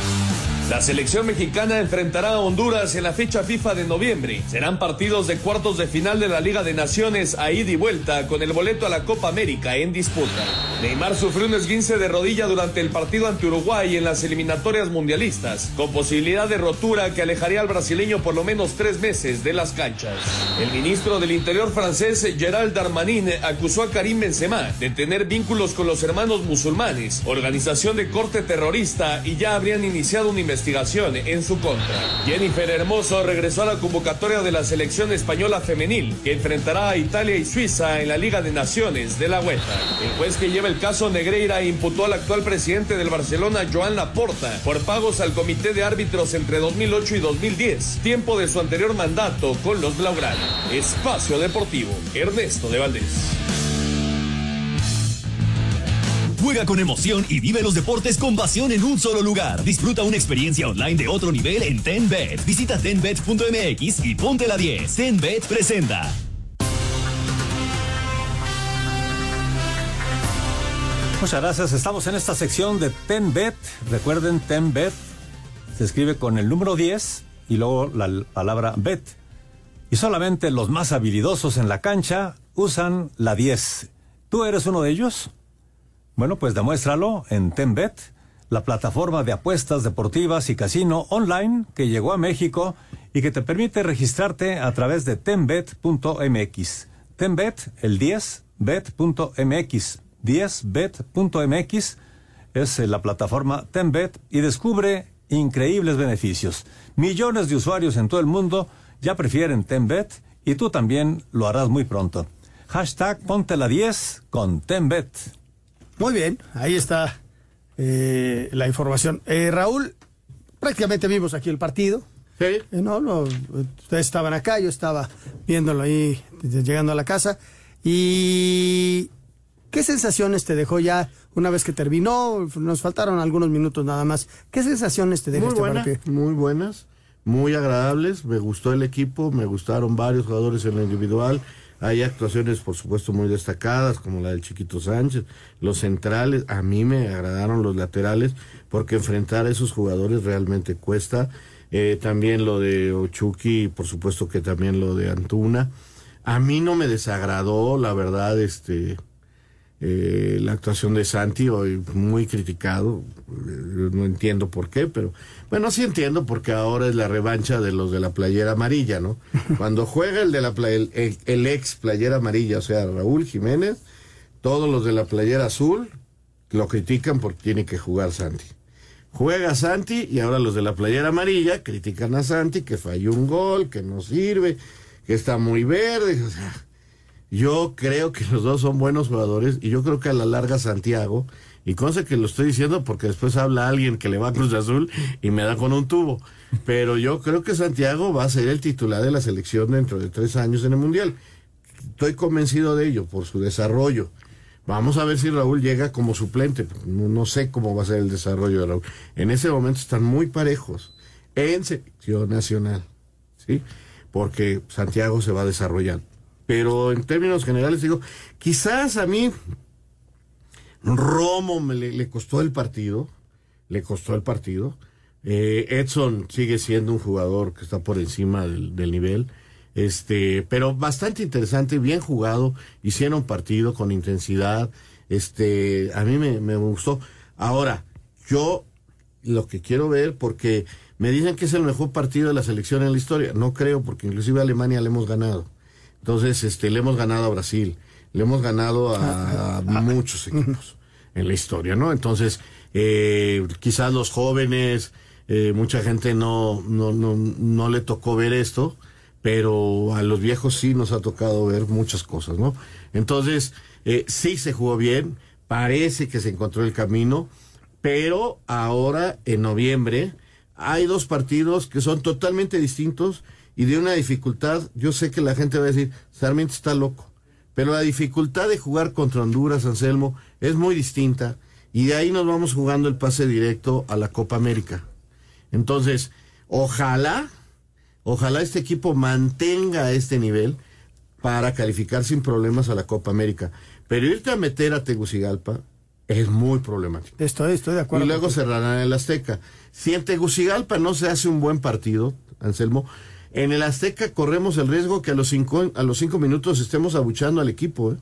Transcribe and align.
La 0.71 0.79
selección 0.79 1.25
mexicana 1.25 1.79
enfrentará 1.79 2.29
a 2.29 2.39
Honduras 2.39 2.95
en 2.95 3.03
la 3.03 3.11
fecha 3.11 3.43
FIFA 3.43 3.75
de 3.75 3.83
noviembre. 3.83 4.41
Serán 4.49 4.79
partidos 4.79 5.27
de 5.27 5.35
cuartos 5.35 5.77
de 5.77 5.85
final 5.85 6.21
de 6.21 6.29
la 6.29 6.39
Liga 6.39 6.63
de 6.63 6.73
Naciones 6.73 7.37
a 7.37 7.51
ida 7.51 7.71
y 7.71 7.75
vuelta 7.75 8.25
con 8.27 8.41
el 8.41 8.53
boleto 8.53 8.85
a 8.85 8.89
la 8.89 9.03
Copa 9.03 9.27
América 9.27 9.75
en 9.75 9.91
disputa. 9.91 10.45
Neymar 10.81 11.17
sufrió 11.17 11.47
un 11.47 11.55
esguince 11.55 11.97
de 11.97 12.07
rodilla 12.07 12.47
durante 12.47 12.79
el 12.79 12.87
partido 12.87 13.27
ante 13.27 13.47
Uruguay 13.47 13.97
en 13.97 14.05
las 14.05 14.23
eliminatorias 14.23 14.87
mundialistas, 14.87 15.73
con 15.75 15.91
posibilidad 15.91 16.47
de 16.47 16.57
rotura 16.57 17.13
que 17.13 17.21
alejaría 17.21 17.59
al 17.59 17.67
brasileño 17.67 18.19
por 18.19 18.33
lo 18.33 18.45
menos 18.45 18.75
tres 18.77 19.01
meses 19.01 19.43
de 19.43 19.51
las 19.51 19.73
canchas. 19.73 20.15
El 20.61 20.71
ministro 20.71 21.19
del 21.19 21.31
Interior 21.31 21.69
francés 21.73 22.25
Gerald 22.39 22.73
Darmanin 22.73 23.29
acusó 23.43 23.83
a 23.83 23.91
Karim 23.91 24.21
Benzema 24.21 24.71
de 24.79 24.89
tener 24.89 25.25
vínculos 25.25 25.73
con 25.73 25.85
los 25.85 26.01
hermanos 26.01 26.45
musulmanes, 26.45 27.23
organización 27.25 27.97
de 27.97 28.09
corte 28.09 28.41
terrorista, 28.41 29.21
y 29.25 29.35
ya 29.35 29.55
habrían 29.55 29.83
iniciado 29.83 30.29
una 30.29 30.39
investigación 30.39 30.60
investigación 30.61 31.15
en 31.15 31.41
su 31.41 31.59
contra. 31.59 32.23
Jennifer 32.23 32.69
Hermoso 32.69 33.23
regresó 33.23 33.63
a 33.63 33.65
la 33.65 33.79
convocatoria 33.79 34.43
de 34.43 34.51
la 34.51 34.63
selección 34.63 35.11
española 35.11 35.59
femenil, 35.59 36.15
que 36.23 36.33
enfrentará 36.33 36.89
a 36.89 36.97
Italia 36.97 37.35
y 37.35 37.45
Suiza 37.45 37.99
en 37.99 38.09
la 38.09 38.17
Liga 38.17 38.43
de 38.43 38.51
Naciones 38.51 39.17
de 39.17 39.27
la 39.27 39.41
UEFA. 39.41 39.73
El 40.03 40.11
juez 40.19 40.37
que 40.37 40.51
lleva 40.51 40.67
el 40.67 40.77
caso 40.77 41.09
Negreira 41.09 41.63
imputó 41.63 42.05
al 42.05 42.13
actual 42.13 42.43
presidente 42.43 42.95
del 42.95 43.09
Barcelona, 43.09 43.67
Joan 43.73 43.95
Laporta, 43.95 44.59
por 44.63 44.79
pagos 44.81 45.19
al 45.19 45.33
comité 45.33 45.73
de 45.73 45.83
árbitros 45.83 46.35
entre 46.35 46.59
2008 46.59 47.15
y 47.15 47.19
2010, 47.19 47.99
tiempo 48.03 48.37
de 48.37 48.47
su 48.47 48.59
anterior 48.59 48.93
mandato 48.93 49.57
con 49.63 49.81
los 49.81 49.97
Blaugrana. 49.97 50.69
Espacio 50.71 51.39
Deportivo, 51.39 51.91
Ernesto 52.13 52.69
de 52.69 52.77
Valdés. 52.77 53.60
Juega 56.41 56.65
con 56.65 56.79
emoción 56.79 57.23
y 57.29 57.39
vive 57.39 57.61
los 57.61 57.75
deportes 57.75 58.17
con 58.17 58.35
pasión 58.35 58.71
en 58.71 58.83
un 58.83 58.97
solo 58.97 59.21
lugar. 59.21 59.63
Disfruta 59.63 60.01
una 60.01 60.15
experiencia 60.15 60.67
online 60.67 60.95
de 60.95 61.07
otro 61.07 61.31
nivel 61.31 61.61
en 61.61 61.83
TenBet. 61.83 62.43
Visita 62.45 62.79
tenbet.mx 62.79 64.03
y 64.03 64.15
ponte 64.15 64.47
la 64.47 64.57
10. 64.57 64.95
TenBet 64.95 65.45
presenta. 65.45 66.11
Muchas 71.21 71.41
gracias. 71.41 71.73
Estamos 71.73 72.07
en 72.07 72.15
esta 72.15 72.33
sección 72.33 72.79
de 72.79 72.89
TenBet. 72.89 73.55
Recuerden, 73.91 74.39
TenBet 74.39 74.93
se 75.77 75.83
escribe 75.83 76.15
con 76.15 76.39
el 76.39 76.49
número 76.49 76.75
10 76.75 77.23
y 77.49 77.57
luego 77.57 77.91
la 77.93 78.09
palabra 78.33 78.73
bet. 78.75 79.03
Y 79.91 79.97
solamente 79.97 80.49
los 80.49 80.69
más 80.69 80.91
habilidosos 80.91 81.57
en 81.57 81.69
la 81.69 81.81
cancha 81.81 82.33
usan 82.55 83.11
la 83.17 83.35
10. 83.35 83.91
¿Tú 84.29 84.43
eres 84.45 84.65
uno 84.65 84.81
de 84.81 84.89
ellos? 84.89 85.29
Bueno, 86.15 86.37
pues 86.37 86.53
demuéstralo 86.53 87.23
en 87.29 87.51
TenBet, 87.51 88.13
la 88.49 88.63
plataforma 88.63 89.23
de 89.23 89.31
apuestas 89.31 89.83
deportivas 89.83 90.49
y 90.49 90.55
casino 90.55 91.07
online 91.09 91.65
que 91.73 91.87
llegó 91.87 92.13
a 92.13 92.17
México 92.17 92.75
y 93.13 93.21
que 93.21 93.31
te 93.31 93.41
permite 93.41 93.83
registrarte 93.83 94.59
a 94.59 94.73
través 94.73 95.05
de 95.05 95.15
tenbet.mx. 95.15 96.87
Tenbet, 97.15 97.71
el 97.81 97.97
10, 97.97 98.43
bet.mx. 98.57 100.01
10bet.mx 100.23 101.97
es 102.53 102.79
eh, 102.79 102.87
la 102.87 103.01
plataforma 103.01 103.65
Tenbet 103.71 104.19
y 104.29 104.41
descubre 104.41 105.07
increíbles 105.29 105.97
beneficios. 105.97 106.65
Millones 106.95 107.49
de 107.49 107.55
usuarios 107.55 107.97
en 107.97 108.07
todo 108.07 108.19
el 108.19 108.25
mundo 108.25 108.67
ya 109.01 109.15
prefieren 109.15 109.63
Tenbet 109.63 110.21
y 110.45 110.55
tú 110.55 110.69
también 110.69 111.23
lo 111.31 111.47
harás 111.47 111.69
muy 111.69 111.85
pronto. 111.85 112.27
Hashtag 112.67 113.19
ponte 113.19 113.57
la 113.57 113.67
10 113.67 114.23
con 114.29 114.61
Tenbet. 114.61 115.40
Muy 116.01 116.13
bien, 116.13 116.39
ahí 116.55 116.75
está 116.75 117.21
eh, 117.77 118.49
la 118.53 118.65
información. 118.65 119.21
Eh, 119.27 119.51
Raúl, 119.51 119.93
prácticamente 120.59 121.07
vimos 121.07 121.35
aquí 121.35 121.51
el 121.51 121.59
partido. 121.59 122.01
Sí. 122.39 122.45
Eh, 122.45 122.81
no, 122.81 122.99
no, 122.99 123.19
ustedes 123.21 124.07
estaban 124.07 124.33
acá, 124.33 124.59
yo 124.59 124.67
estaba 124.67 125.07
viéndolo 125.45 125.83
ahí, 125.83 126.19
llegando 126.41 126.91
a 126.91 126.95
la 126.95 127.05
casa. 127.05 127.37
¿Y 127.83 129.11
qué 129.69 129.83
sensaciones 129.83 130.43
te 130.43 130.55
dejó 130.55 130.79
ya 130.79 131.11
una 131.35 131.51
vez 131.51 131.63
que 131.63 131.71
terminó? 131.71 132.47
Nos 132.55 132.81
faltaron 132.81 133.19
algunos 133.19 133.49
minutos 133.49 133.85
nada 133.85 134.03
más. 134.03 134.27
¿Qué 134.49 134.63
sensaciones 134.63 135.21
te 135.21 135.29
dejó 135.29 135.51
Muy 135.51 135.53
este 135.53 135.71
partido? 135.71 135.99
muy 136.11 136.33
buenas, 136.33 136.87
muy 137.25 137.53
agradables. 137.53 138.25
Me 138.25 138.39
gustó 138.39 138.73
el 138.73 138.81
equipo, 138.81 139.31
me 139.31 139.45
gustaron 139.45 139.95
varios 139.95 140.25
jugadores 140.25 140.65
en 140.65 140.77
lo 140.77 140.81
individual. 140.81 141.41
Hay 141.81 142.03
actuaciones, 142.03 142.59
por 142.59 142.75
supuesto, 142.75 143.11
muy 143.11 143.27
destacadas, 143.27 143.99
como 143.99 144.21
la 144.21 144.29
del 144.29 144.41
Chiquito 144.41 144.79
Sánchez. 144.79 145.25
Los 145.59 145.79
centrales, 145.79 146.45
a 146.47 146.61
mí 146.61 146.85
me 146.85 147.07
agradaron 147.09 147.63
los 147.63 147.75
laterales, 147.75 148.35
porque 148.69 148.95
enfrentar 148.95 149.47
a 149.47 149.49
esos 149.49 149.71
jugadores 149.71 150.23
realmente 150.23 150.75
cuesta. 150.75 151.29
Eh, 151.71 151.97
también 151.99 152.45
lo 152.45 152.59
de 152.59 152.93
Ochuki, 152.93 153.67
por 153.67 153.87
supuesto 153.87 154.29
que 154.29 154.41
también 154.41 154.79
lo 154.79 154.93
de 154.95 155.09
Antuna. 155.09 155.71
A 156.23 156.39
mí 156.39 156.61
no 156.61 156.75
me 156.75 156.87
desagradó, 156.87 157.79
la 157.79 157.93
verdad, 157.93 158.39
este 158.39 158.97
eh, 159.81 160.37
la 160.39 160.51
actuación 160.53 160.93
de 160.93 161.03
Santi, 161.05 161.49
hoy 161.49 161.81
muy 161.93 162.27
criticado. 162.27 163.03
Eh, 163.29 163.89
no 163.91 164.05
entiendo 164.05 164.49
por 164.49 164.69
qué, 164.69 164.87
pero 164.87 165.11
bueno, 165.49 165.71
sí 165.71 165.83
entiendo 165.83 166.25
porque 166.25 166.51
ahora 166.51 166.87
es 166.87 166.95
la 166.95 167.07
revancha 167.07 167.59
de 167.59 167.71
los 167.71 167.91
de 167.91 167.99
la 167.99 168.11
playera 168.13 168.51
amarilla, 168.51 168.99
¿no? 168.99 169.17
Cuando 169.57 169.85
juega 169.85 170.21
el 170.21 170.31
de 170.31 170.41
la 170.41 170.53
play- 170.53 170.75
el, 170.75 170.91
el- 170.93 171.17
el 171.25 171.47
ex 171.47 171.75
playera 171.75 172.17
amarilla, 172.17 172.59
o 172.59 172.61
sea, 172.61 172.85
Raúl 172.85 173.25
Jiménez, 173.25 173.77
todos 174.41 174.69
los 174.69 174.85
de 174.85 174.91
la 174.91 175.05
playera 175.05 175.45
azul 175.47 175.89
lo 176.51 176.67
critican 176.67 177.19
porque 177.19 177.41
tiene 177.41 177.65
que 177.65 177.77
jugar 177.77 178.11
Santi. 178.11 178.43
Juega 179.13 179.55
Santi 179.55 180.07
y 180.09 180.19
ahora 180.19 180.39
los 180.39 180.53
de 180.55 180.61
la 180.61 180.73
playera 180.75 181.09
amarilla 181.09 181.63
critican 181.63 182.15
a 182.15 182.23
Santi 182.23 182.61
que 182.61 182.77
falló 182.77 183.11
un 183.11 183.27
gol, 183.27 183.69
que 183.69 183.81
no 183.81 184.01
sirve, 184.01 184.57
que 185.05 185.13
está 185.13 185.37
muy 185.37 185.63
verde. 185.65 186.21
O 186.23 186.29
sea, 186.29 186.53
yo 187.31 187.73
creo 187.77 188.11
que 188.11 188.25
los 188.25 188.43
dos 188.43 188.61
son 188.61 188.77
buenos 188.77 189.07
jugadores 189.07 189.57
y 189.61 189.69
yo 189.69 189.83
creo 189.83 190.01
que 190.01 190.09
a 190.09 190.13
la 190.13 190.25
larga 190.25 190.59
Santiago, 190.59 191.25
y 191.63 191.75
cosa 191.75 192.03
que 192.03 192.17
lo 192.17 192.25
estoy 192.25 192.47
diciendo 192.47 192.83
porque 192.83 193.07
después 193.07 193.37
habla 193.37 193.69
alguien 193.69 193.97
que 193.97 194.09
le 194.09 194.17
va 194.17 194.29
a 194.29 194.33
Cruz 194.33 194.53
Azul 194.53 194.91
y 195.21 195.31
me 195.31 195.43
da 195.43 195.55
con 195.55 195.71
un 195.71 195.87
tubo, 195.87 196.19
pero 196.65 196.97
yo 196.97 197.21
creo 197.21 197.41
que 197.41 197.55
Santiago 197.55 198.11
va 198.13 198.25
a 198.25 198.29
ser 198.29 198.49
el 198.49 198.59
titular 198.59 199.01
de 199.01 199.11
la 199.11 199.21
selección 199.21 199.71
dentro 199.71 199.97
de 199.97 200.09
tres 200.09 200.35
años 200.35 200.65
en 200.65 200.73
el 200.73 200.79
Mundial. 200.79 201.15
Estoy 201.91 202.15
convencido 202.15 202.75
de 202.75 202.89
ello 202.89 203.05
por 203.05 203.25
su 203.25 203.39
desarrollo. 203.39 204.09
Vamos 204.67 204.97
a 204.97 205.05
ver 205.05 205.17
si 205.17 205.29
Raúl 205.29 205.61
llega 205.61 205.91
como 205.91 206.13
suplente. 206.13 206.67
No, 206.85 207.07
no 207.07 207.25
sé 207.25 207.49
cómo 207.49 207.73
va 207.75 207.83
a 207.83 207.85
ser 207.85 207.99
el 207.99 208.09
desarrollo 208.09 208.59
de 208.59 208.67
Raúl. 208.67 208.83
En 209.15 209.31
ese 209.31 209.49
momento 209.49 209.79
están 209.79 210.03
muy 210.03 210.27
parejos 210.27 210.93
en 211.35 211.63
selección 211.63 212.29
nacional, 212.29 212.83
¿sí? 213.37 213.61
Porque 214.11 214.61
Santiago 214.67 215.21
se 215.21 215.31
va 215.31 215.45
desarrollando. 215.45 216.10
Pero 216.51 216.91
en 216.91 217.05
términos 217.05 217.45
generales 217.45 217.81
digo, 217.81 218.01
quizás 218.37 218.97
a 218.97 219.07
mí 219.07 219.31
Romo 220.83 221.61
me 221.61 221.75
le, 221.75 222.09
costó 222.09 222.41
el 222.41 222.51
partido, 222.51 223.07
le 223.69 223.81
costó 223.81 224.15
el 224.15 224.21
partido. 224.21 224.77
Eh, 225.23 225.67
Edson 225.69 226.27
sigue 226.27 226.59
siendo 226.59 226.91
un 226.91 226.99
jugador 226.99 227.53
que 227.53 227.63
está 227.63 227.79
por 227.79 227.97
encima 227.97 228.45
del, 228.45 228.75
del 228.75 228.91
nivel, 228.91 229.27
este, 229.75 230.41
pero 230.41 230.75
bastante 230.75 231.23
interesante, 231.23 231.79
bien 231.79 232.01
jugado, 232.01 232.53
hicieron 232.83 233.23
partido 233.23 233.73
con 233.73 233.89
intensidad, 233.89 234.71
este, 235.07 235.91
a 235.95 236.03
mí 236.03 236.17
me, 236.17 236.41
me 236.41 236.57
gustó. 236.57 236.99
Ahora, 237.37 237.85
yo 238.27 238.65
lo 239.23 239.47
que 239.47 239.61
quiero 239.61 239.87
ver, 239.87 240.17
porque 240.17 240.65
me 240.97 241.11
dicen 241.11 241.37
que 241.37 241.45
es 241.45 241.53
el 241.53 241.63
mejor 241.63 241.93
partido 241.93 242.27
de 242.27 242.33
la 242.33 242.43
selección 242.43 242.83
en 242.83 242.91
la 242.91 242.97
historia, 242.97 243.31
no 243.33 243.53
creo, 243.53 243.83
porque 243.83 244.07
inclusive 244.07 244.41
a 244.41 244.43
Alemania 244.43 244.81
le 244.81 244.87
hemos 244.87 245.07
ganado. 245.07 245.45
Entonces, 246.01 246.43
este, 246.43 246.69
le 246.69 246.79
hemos 246.79 246.97
ganado 246.97 247.25
a 247.25 247.29
Brasil, 247.29 247.77
le 248.13 248.23
hemos 248.23 248.41
ganado 248.41 248.95
a, 248.95 249.57
a 249.57 249.61
muchos 249.61 250.27
equipos 250.29 250.75
en 251.15 251.27
la 251.27 251.33
historia, 251.33 251.75
¿no? 251.75 251.91
Entonces, 251.91 252.39
eh, 252.73 253.45
quizás 253.59 253.93
los 253.93 254.09
jóvenes, 254.09 254.93
eh, 255.27 255.53
mucha 255.53 255.81
gente 255.81 256.13
no, 256.13 256.63
no, 256.67 256.91
no, 256.91 257.15
no 257.15 257.69
le 257.69 257.81
tocó 257.81 258.15
ver 258.15 258.33
esto, 258.33 258.77
pero 259.21 259.95
a 259.95 260.03
los 260.03 260.19
viejos 260.19 260.55
sí 260.55 260.73
nos 260.73 260.91
ha 260.91 260.99
tocado 260.99 261.45
ver 261.45 261.67
muchas 261.67 262.03
cosas, 262.03 262.37
¿no? 262.37 262.55
Entonces, 262.93 263.53
eh, 263.85 264.05
sí 264.07 264.37
se 264.37 264.53
jugó 264.53 264.77
bien, 264.77 265.17
parece 265.47 266.07
que 266.07 266.19
se 266.19 266.29
encontró 266.29 266.63
el 266.63 266.73
camino, 266.73 267.29
pero 267.81 268.39
ahora, 268.47 269.19
en 269.25 269.41
noviembre, 269.41 270.13
hay 270.55 270.85
dos 270.85 271.05
partidos 271.05 271.67
que 271.67 271.81
son 271.81 272.01
totalmente 272.01 272.59
distintos 272.59 273.23
y 273.61 273.65
de 273.65 273.77
una 273.77 273.91
dificultad, 273.91 274.71
yo 274.73 274.91
sé 274.91 275.11
que 275.11 275.21
la 275.21 275.35
gente 275.35 275.59
va 275.59 275.65
a 275.65 275.67
decir, 275.67 275.91
Sarmiento 276.09 276.51
está 276.51 276.73
loco, 276.73 277.05
pero 277.53 277.73
la 277.73 277.81
dificultad 277.81 278.49
de 278.49 278.57
jugar 278.57 278.93
contra 278.93 279.21
Honduras, 279.21 279.67
Anselmo, 279.67 280.15
es 280.39 280.55
muy 280.55 280.73
distinta 280.73 281.37
y 281.71 281.85
de 281.85 281.93
ahí 281.93 282.11
nos 282.11 282.25
vamos 282.25 282.55
jugando 282.55 282.89
el 282.89 282.95
pase 282.95 283.27
directo 283.27 283.85
a 283.87 283.97
la 283.97 284.07
Copa 284.07 284.35
América. 284.35 284.83
Entonces, 285.51 286.09
ojalá, 286.47 287.29
ojalá 288.01 288.41
este 288.41 288.57
equipo 288.57 288.95
mantenga 288.95 289.91
este 289.91 290.17
nivel 290.17 290.57
para 291.21 291.53
calificar 291.53 292.03
sin 292.03 292.23
problemas 292.23 292.67
a 292.67 292.73
la 292.73 292.87
Copa 292.87 293.11
América. 293.11 293.51
Pero 293.87 294.07
irte 294.07 294.31
a 294.31 294.37
meter 294.37 294.73
a 294.73 294.83
Tegucigalpa 294.83 295.61
es 296.07 296.29
muy 296.29 296.61
problemático. 296.61 297.23
Estoy, 297.23 297.51
estoy 297.51 297.75
de 297.75 297.81
acuerdo. 297.81 298.05
Y 298.05 298.07
luego 298.07 298.31
cerrarán 298.31 298.79
el 298.79 298.91
Azteca. 298.91 299.39
Si 299.71 299.93
en 299.93 300.03
Tegucigalpa 300.03 300.79
no 300.79 300.95
se 300.95 301.09
hace 301.09 301.27
un 301.27 301.39
buen 301.39 301.59
partido, 301.59 302.15
Anselmo, 302.39 302.87
en 303.33 303.51
el 303.51 303.61
Azteca 303.63 304.09
corremos 304.13 304.57
el 304.57 304.67
riesgo 304.67 305.01
que 305.01 305.11
a 305.11 305.15
los 305.15 305.29
cinco, 305.29 305.71
a 305.75 305.83
los 305.83 305.97
cinco 305.99 306.19
minutos 306.19 306.59
estemos 306.59 306.95
abuchando 306.95 307.41
al 307.41 307.49
equipo, 307.49 307.93
¿eh? 307.93 307.97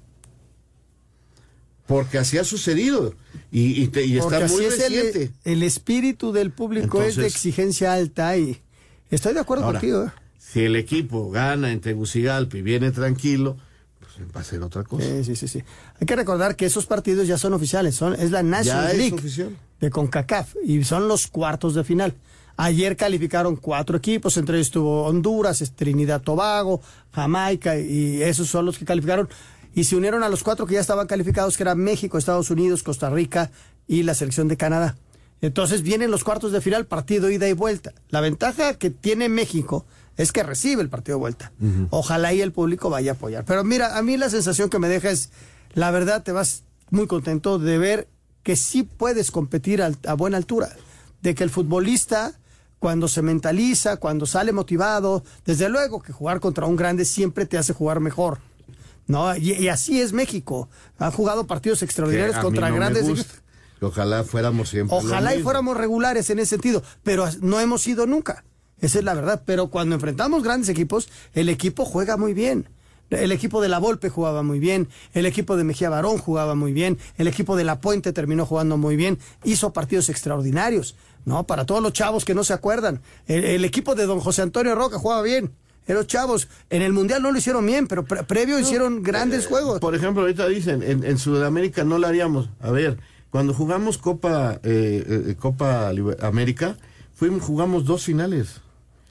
Porque 1.88 2.20
así 2.20 2.38
ha 2.38 2.44
sucedido. 2.44 3.16
Y, 3.52 3.82
y 3.82 3.88
te- 3.88 4.06
y 4.06 4.18
está 4.18 4.42
muy 4.48 4.66
es 4.66 4.80
el, 4.80 4.94
reciente. 4.94 5.32
el 5.44 5.64
espíritu 5.64 6.32
del 6.32 6.52
público 6.52 7.02
es 7.02 7.16
de 7.16 7.26
exigencia 7.26 7.94
alta 7.94 8.38
y 8.38 8.62
estoy 9.10 9.34
de 9.34 9.40
acuerdo 9.40 9.66
Ahora, 9.66 9.80
contigo. 9.80 10.04
¿eh? 10.06 10.12
Si 10.38 10.62
el 10.62 10.76
equipo 10.76 11.32
gana 11.32 11.72
en 11.72 11.82
Tegucigalpa 11.82 12.58
y 12.58 12.62
viene 12.62 12.92
tranquilo, 12.92 13.58
pues 14.00 14.12
va 14.36 14.42
a 14.42 14.44
ser 14.44 14.62
otra 14.62 14.84
cosa. 14.84 15.04
Sí, 15.04 15.24
sí, 15.24 15.36
sí, 15.36 15.48
sí. 15.48 15.64
Hay 16.00 16.06
que 16.06 16.16
recordar 16.16 16.56
que 16.56 16.66
esos 16.68 16.86
partidos 16.86 17.28
ya 17.28 17.40
son 17.40 17.54
oficiales, 17.54 17.96
son, 17.96 18.14
es 18.14 18.30
la 18.30 18.44
National 18.44 18.92
Ya 18.92 18.94
League 18.98 19.50
de 19.82 19.90
CONCACAF 19.90 20.56
y 20.64 20.84
son 20.84 21.08
los 21.08 21.26
cuartos 21.28 21.74
de 21.74 21.84
final. 21.84 22.14
Ayer 22.62 22.98
calificaron 22.98 23.56
cuatro 23.56 23.96
equipos, 23.96 24.36
entre 24.36 24.58
ellos 24.58 24.68
estuvo 24.68 25.06
Honduras, 25.06 25.64
Trinidad 25.78 26.22
Tobago, 26.22 26.82
Jamaica 27.14 27.80
y 27.80 28.22
esos 28.22 28.50
son 28.50 28.66
los 28.66 28.78
que 28.78 28.84
calificaron. 28.84 29.30
Y 29.74 29.86
se 29.86 29.96
unieron 29.96 30.24
a 30.24 30.30
los 30.30 30.44
cuatro 30.44 30.66
que 30.66 30.74
ya 30.74 30.82
estaban 30.82 31.08
calificados, 31.08 31.56
que 31.56 31.64
eran 31.64 31.78
México, 31.78 32.18
Estados 32.18 32.50
Unidos, 32.52 32.84
Costa 32.84 33.10
Rica 33.10 33.50
y 33.88 34.04
la 34.04 34.14
selección 34.14 34.50
de 34.50 34.58
Canadá. 34.58 34.98
Entonces 35.40 35.84
vienen 35.84 36.12
los 36.12 36.26
cuartos 36.26 36.52
de 36.52 36.60
final, 36.60 36.86
partido 36.86 37.32
ida 37.32 37.48
y 37.48 37.54
vuelta. 37.54 37.94
La 38.10 38.20
ventaja 38.20 38.74
que 38.74 38.90
tiene 38.90 39.30
México 39.30 39.86
es 40.18 40.34
que 40.34 40.44
recibe 40.44 40.82
el 40.82 40.90
partido 40.90 41.18
de 41.18 41.22
vuelta. 41.22 41.54
Ojalá 41.92 42.34
y 42.34 42.42
el 42.42 42.52
público 42.52 42.90
vaya 42.90 43.12
a 43.12 43.16
apoyar. 43.16 43.46
Pero 43.46 43.64
mira, 43.64 43.98
a 43.98 44.02
mí 44.02 44.18
la 44.18 44.30
sensación 44.30 44.70
que 44.70 44.80
me 44.80 44.90
deja 44.90 45.12
es, 45.12 45.30
la 45.76 45.92
verdad, 45.92 46.24
te 46.24 46.34
vas 46.34 46.64
muy 46.90 47.08
contento 47.08 47.58
de 47.58 47.78
ver 47.78 48.10
que 48.44 48.58
sí 48.58 48.84
puedes 48.84 49.32
competir 49.32 49.82
a, 49.82 49.94
a 50.06 50.14
buena 50.14 50.36
altura. 50.36 50.76
De 51.22 51.36
que 51.36 51.46
el 51.46 51.50
futbolista 51.50 52.34
cuando 52.80 53.08
se 53.08 53.22
mentaliza, 53.22 53.98
cuando 53.98 54.26
sale 54.26 54.52
motivado, 54.52 55.24
desde 55.46 55.70
luego 55.70 56.02
que 56.02 56.14
jugar 56.14 56.40
contra 56.40 56.66
un 56.66 56.76
grande 56.76 57.06
siempre 57.06 57.46
te 57.46 57.58
hace 57.58 57.74
jugar 57.74 58.00
mejor. 58.00 58.40
¿no? 59.08 59.36
Y, 59.36 59.54
y 59.54 59.68
así 59.68 60.00
es 60.00 60.14
México. 60.14 60.70
Han 60.98 61.12
jugado 61.12 61.48
partidos 61.48 61.82
extraordinarios 61.84 62.38
contra 62.38 62.70
no 62.70 62.76
grandes. 62.76 63.26
Ojalá 63.82 64.24
fuéramos 64.24 64.70
siempre. 64.70 64.96
Ojalá 64.96 65.36
y 65.36 65.42
fuéramos 65.42 65.76
regulares 65.76 66.30
en 66.30 66.40
ese 66.40 66.52
sentido, 66.52 66.84
pero 67.04 67.28
no 67.42 67.60
hemos 67.60 67.82
sido 67.82 68.06
nunca. 68.06 68.44
Esa 68.80 69.00
es 69.00 69.06
la 69.06 69.14
verdad. 69.14 69.42
Pero 69.46 69.68
cuando 69.70 69.96
enfrentamos 69.96 70.44
grandes 70.44 70.70
equipos, 70.70 71.10
el 71.34 71.50
equipo 71.50 71.86
juega 71.86 72.18
muy 72.18 72.34
bien. 72.34 72.70
El 73.10 73.32
equipo 73.32 73.62
de 73.62 73.70
la 73.70 73.80
Volpe 73.80 74.10
jugaba 74.10 74.44
muy 74.44 74.60
bien, 74.60 74.88
el 75.14 75.26
equipo 75.26 75.58
de 75.58 75.64
Mejía 75.64 75.90
Barón 75.90 76.20
jugaba 76.20 76.54
muy 76.54 76.74
bien, 76.74 77.00
el 77.18 77.28
equipo 77.28 77.56
de 77.56 77.64
La 77.64 77.82
Puente 77.82 78.14
terminó 78.14 78.46
jugando 78.46 78.78
muy 78.78 78.96
bien, 78.96 79.18
hizo 79.44 79.74
partidos 79.74 80.10
extraordinarios, 80.10 80.96
¿no? 81.26 81.46
Para 81.46 81.66
todos 81.66 81.82
los 81.82 81.94
chavos 81.94 82.26
que 82.26 82.34
no 82.36 82.44
se 82.44 82.54
acuerdan. 82.54 83.02
El, 83.28 83.44
el 83.44 83.66
equipo 83.66 83.96
de 83.96 84.06
don 84.06 84.20
José 84.20 84.42
Antonio 84.42 84.76
Roca 84.76 84.98
jugaba 85.00 85.22
bien. 85.22 85.52
Los 85.88 86.06
chavos 86.06 86.48
en 86.70 86.84
el 86.84 86.94
Mundial 86.94 87.24
no 87.24 87.32
lo 87.32 87.38
hicieron 87.40 87.66
bien, 87.66 87.88
pero 87.88 88.06
pre- 88.06 88.22
previo 88.24 88.60
hicieron 88.60 89.02
grandes 89.02 89.48
juegos. 89.48 89.80
Por 89.80 89.96
ejemplo, 89.96 90.22
ahorita 90.22 90.48
dicen, 90.48 90.84
en, 90.84 91.04
en 91.04 91.18
Sudamérica 91.18 91.84
no 91.84 91.98
lo 91.98 92.06
haríamos. 92.06 92.50
A 92.62 92.70
ver, 92.70 93.00
cuando 93.32 93.56
jugamos 93.56 93.98
Copa 93.98 94.60
eh, 94.62 95.26
eh, 95.30 95.36
Copa 95.40 95.92
Liber- 95.92 96.24
América, 96.24 96.78
fuimos, 97.16 97.42
jugamos 97.42 97.86
dos 97.86 98.04
finales. 98.04 98.62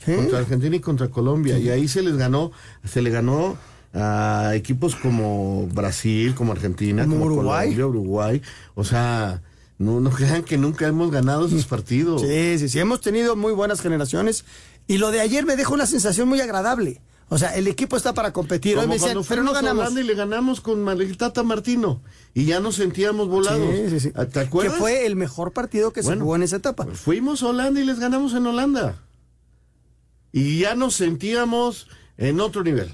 Contra 0.07 0.39
Argentina 0.39 0.77
y 0.77 0.81
contra 0.81 1.09
Colombia. 1.09 1.59
Y 1.59 1.69
ahí 1.71 1.89
se 1.89 2.01
les 2.03 2.17
ganó, 2.17 2.53
se 2.85 3.03
le 3.03 3.11
ganó 3.11 3.59
a 3.93 4.53
equipos 4.55 4.95
como 4.95 5.67
Brasil, 5.67 6.35
como 6.37 6.53
Argentina, 6.53 7.03
Como 7.03 7.17
como, 7.19 7.27
Uruguay. 7.27 7.75
Colombia, 7.75 7.87
Uruguay. 7.87 8.43
O 8.77 8.85
sea, 8.85 9.43
no, 9.79 10.01
no 10.01 10.11
crean 10.11 10.43
que 10.43 10.59
nunca 10.59 10.87
hemos 10.87 11.11
ganado 11.11 11.47
esos 11.47 11.65
partidos. 11.65 12.23
Sí, 12.23 12.59
sí, 12.59 12.69
sí, 12.69 12.79
hemos 12.81 13.01
tenido 13.01 13.37
muy 13.37 13.53
buenas 13.53 13.81
generaciones. 13.81 14.45
Y 14.89 14.99
lo 14.99 15.11
de 15.11 15.21
ayer 15.21 15.47
me 15.47 15.57
dejó 15.57 15.75
una 15.75 15.87
sensación 15.87 16.29
muy 16.29 16.41
agradable. 16.41 17.01
O 17.31 17.37
sea, 17.37 17.55
el 17.55 17.67
equipo 17.67 17.97
está 17.97 18.15
para 18.15 18.33
competir. 18.33 18.79
Hoy 18.79 18.87
me 18.87 18.95
decían, 18.95 19.19
pero 19.29 19.43
no 19.43 19.53
ganamos. 19.53 19.83
Holanda 19.83 20.01
y 20.01 20.05
le 20.05 20.15
ganamos 20.15 20.61
con 20.61 20.89
el 20.89 21.17
Tata 21.17 21.43
Martino. 21.43 22.01
Y 22.35 22.47
ya 22.47 22.59
nos 22.59 22.77
sentíamos 22.77 23.29
volados. 23.29 23.71
Sí, 23.71 23.91
sí, 23.91 24.01
sí. 24.01 24.11
¿Te 24.33 24.41
acuerdas? 24.41 24.75
Que 24.75 24.81
fue 24.81 25.07
el 25.07 25.15
mejor 25.15 25.53
partido 25.53 25.93
que 25.93 26.03
se 26.03 26.17
jugó 26.17 26.37
en 26.37 26.43
esa 26.43 26.57
etapa. 26.57 26.87
Fuimos 26.87 27.43
a 27.43 27.49
Holanda 27.49 27.81
y 27.81 27.85
les 27.85 28.01
ganamos 28.01 28.33
en 28.33 28.47
Holanda. 28.47 29.03
Y 30.33 30.61
ya 30.61 30.75
nos 30.75 30.95
sentíamos 30.95 31.89
en 32.17 32.41
otro 32.41 32.65
nivel. 32.65 32.93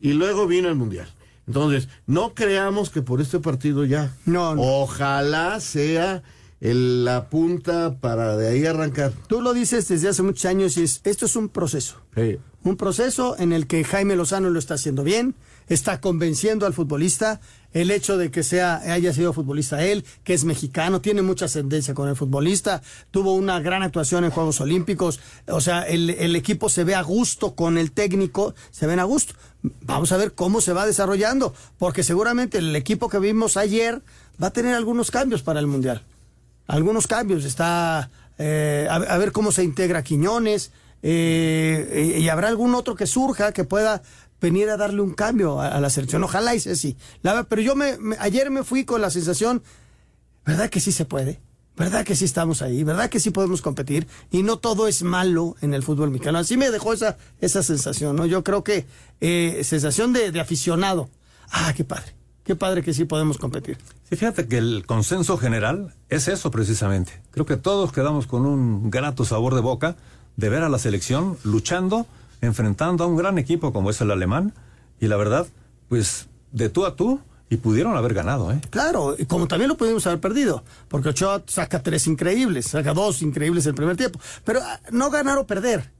Y 0.00 0.14
luego 0.14 0.48
vino 0.48 0.68
el 0.68 0.74
Mundial. 0.74 1.08
Entonces, 1.46 1.88
no 2.06 2.34
creamos 2.34 2.90
que 2.90 3.02
por 3.02 3.20
este 3.20 3.40
partido 3.40 3.84
ya. 3.84 4.14
No, 4.26 4.52
Ojalá 4.52 5.58
sea 5.60 6.22
el- 6.60 7.04
la 7.04 7.28
punta 7.28 7.96
para 8.00 8.36
de 8.36 8.48
ahí 8.48 8.64
arrancar. 8.66 9.12
Tú 9.26 9.40
lo 9.40 9.52
dices 9.52 9.88
desde 9.88 10.08
hace 10.08 10.22
muchos 10.22 10.44
años 10.44 10.76
y 10.76 10.82
es, 10.84 11.00
esto 11.04 11.26
es 11.26 11.34
un 11.36 11.48
proceso. 11.48 11.96
Un 12.64 12.76
proceso 12.76 13.36
en 13.38 13.52
el 13.52 13.66
que 13.66 13.82
Jaime 13.82 14.14
Lozano 14.14 14.48
lo 14.50 14.58
está 14.60 14.74
haciendo 14.74 15.02
bien, 15.02 15.34
está 15.66 16.00
convenciendo 16.00 16.64
al 16.66 16.72
futbolista, 16.74 17.40
el 17.72 17.90
hecho 17.90 18.16
de 18.16 18.30
que 18.30 18.42
sea, 18.42 18.76
haya 18.92 19.12
sido 19.12 19.32
futbolista 19.32 19.84
él, 19.84 20.04
que 20.24 20.34
es 20.34 20.44
mexicano, 20.44 21.00
tiene 21.00 21.22
mucha 21.22 21.46
ascendencia 21.46 21.94
con 21.94 22.08
el 22.08 22.16
futbolista, 22.16 22.82
tuvo 23.10 23.34
una 23.34 23.60
gran 23.60 23.82
actuación 23.82 24.24
en 24.24 24.30
Juegos 24.30 24.60
Olímpicos, 24.60 25.20
o 25.48 25.60
sea, 25.60 25.82
el, 25.82 26.36
equipo 26.36 26.68
se 26.68 26.84
ve 26.84 26.94
a 26.94 27.02
gusto 27.02 27.54
con 27.54 27.78
el 27.78 27.92
técnico, 27.92 28.54
se 28.70 28.86
ven 28.86 28.98
a 28.98 29.04
gusto. 29.04 29.34
Vamos 29.82 30.10
a 30.12 30.16
ver 30.16 30.32
cómo 30.32 30.60
se 30.60 30.72
va 30.72 30.86
desarrollando, 30.86 31.54
porque 31.78 32.02
seguramente 32.02 32.58
el 32.58 32.74
equipo 32.74 33.08
que 33.08 33.18
vimos 33.18 33.56
ayer 33.56 34.02
va 34.42 34.48
a 34.48 34.52
tener 34.52 34.74
algunos 34.74 35.10
cambios 35.10 35.42
para 35.42 35.60
el 35.60 35.66
Mundial 35.66 36.02
algunos 36.66 37.06
cambios. 37.06 37.44
Está 37.44 38.10
eh, 38.38 38.86
a, 38.90 39.18
ver 39.18 39.32
cómo 39.32 39.52
se 39.52 39.62
integra 39.62 40.02
Quiñones 40.02 40.72
eh, 41.02 42.18
y 42.18 42.28
habrá 42.28 42.48
algún 42.48 42.74
otro 42.74 42.94
que 42.94 43.06
surja 43.06 43.52
que 43.52 43.64
pueda 43.64 44.02
venir 44.42 44.68
a 44.68 44.76
darle 44.76 45.00
un 45.00 45.14
cambio 45.14 45.60
a, 45.60 45.80
la 45.80 45.88
selección. 45.88 46.22
Ojalá 46.24 46.54
y 46.54 46.60
sea 46.60 46.74
así. 46.74 46.96
Pero 47.48 47.62
yo 47.62 47.74
me, 47.76 47.96
me- 47.96 48.16
ayer 48.18 48.50
me 48.50 48.64
fui 48.64 48.84
con 48.84 49.00
la 49.00 49.08
sensación, 49.08 49.62
¿verdad 50.44 50.68
que 50.68 50.80
sí 50.80 50.92
se 50.92 51.04
puede? 51.06 51.40
¿Verdad 51.76 52.04
que 52.04 52.14
sí 52.16 52.26
estamos 52.26 52.60
ahí? 52.60 52.84
¿Verdad 52.84 53.08
que 53.08 53.18
sí 53.18 53.30
podemos 53.30 53.62
competir? 53.62 54.06
Y 54.30 54.42
no 54.42 54.58
todo 54.58 54.88
es 54.88 55.02
malo 55.02 55.56
en 55.62 55.72
el 55.72 55.82
fútbol 55.82 56.10
mexicano. 56.10 56.38
Así 56.38 56.58
me 56.58 56.70
dejó 56.70 56.92
esa, 56.92 57.16
esa 57.40 57.62
sensación, 57.62 58.14
¿no? 58.16 58.26
Yo 58.26 58.44
creo 58.44 58.62
que 58.62 58.84
eh, 59.22 59.62
sensación 59.64 60.12
de, 60.12 60.32
de 60.32 60.40
aficionado. 60.40 61.08
Ah, 61.50 61.72
qué 61.74 61.84
padre. 61.84 62.14
Qué 62.44 62.56
padre 62.56 62.82
que 62.82 62.92
sí 62.92 63.04
podemos 63.06 63.38
competir. 63.38 63.78
Sí, 64.10 64.16
fíjate 64.16 64.48
que 64.48 64.58
el 64.58 64.84
consenso 64.84 65.38
general 65.38 65.94
es 66.10 66.28
eso 66.28 66.50
precisamente. 66.50 67.22
Creo 67.30 67.46
que 67.46 67.56
todos 67.56 67.92
quedamos 67.92 68.26
con 68.26 68.44
un 68.44 68.90
grato 68.90 69.24
sabor 69.24 69.54
de 69.54 69.60
boca 69.60 69.96
de 70.36 70.48
ver 70.50 70.62
a 70.64 70.68
la 70.68 70.78
selección 70.78 71.38
luchando, 71.44 72.06
enfrentando 72.42 73.04
a 73.04 73.06
un 73.06 73.16
gran 73.16 73.38
equipo 73.38 73.72
como 73.72 73.88
es 73.88 74.00
el 74.02 74.10
alemán. 74.10 74.52
Y 75.00 75.06
la 75.06 75.16
verdad, 75.16 75.46
pues 75.88 76.28
de 76.52 76.68
tú 76.68 76.84
a 76.84 76.94
tú, 76.94 77.20
y 77.52 77.58
pudieron 77.58 77.94
haber 77.98 78.14
ganado, 78.14 78.50
¿eh? 78.50 78.60
Claro, 78.70 79.14
y 79.18 79.26
como 79.26 79.46
también 79.46 79.68
lo 79.68 79.76
pudimos 79.76 80.06
haber 80.06 80.20
perdido, 80.20 80.64
porque 80.88 81.10
Ochoa 81.10 81.42
saca 81.46 81.82
tres 81.82 82.06
increíbles, 82.06 82.68
saca 82.68 82.94
dos 82.94 83.20
increíbles 83.20 83.66
el 83.66 83.74
primer 83.74 83.94
tiempo, 83.94 84.18
pero 84.42 84.60
ah, 84.62 84.80
no 84.90 85.10
ganar 85.10 85.36
o 85.36 85.46
perder. 85.46 85.90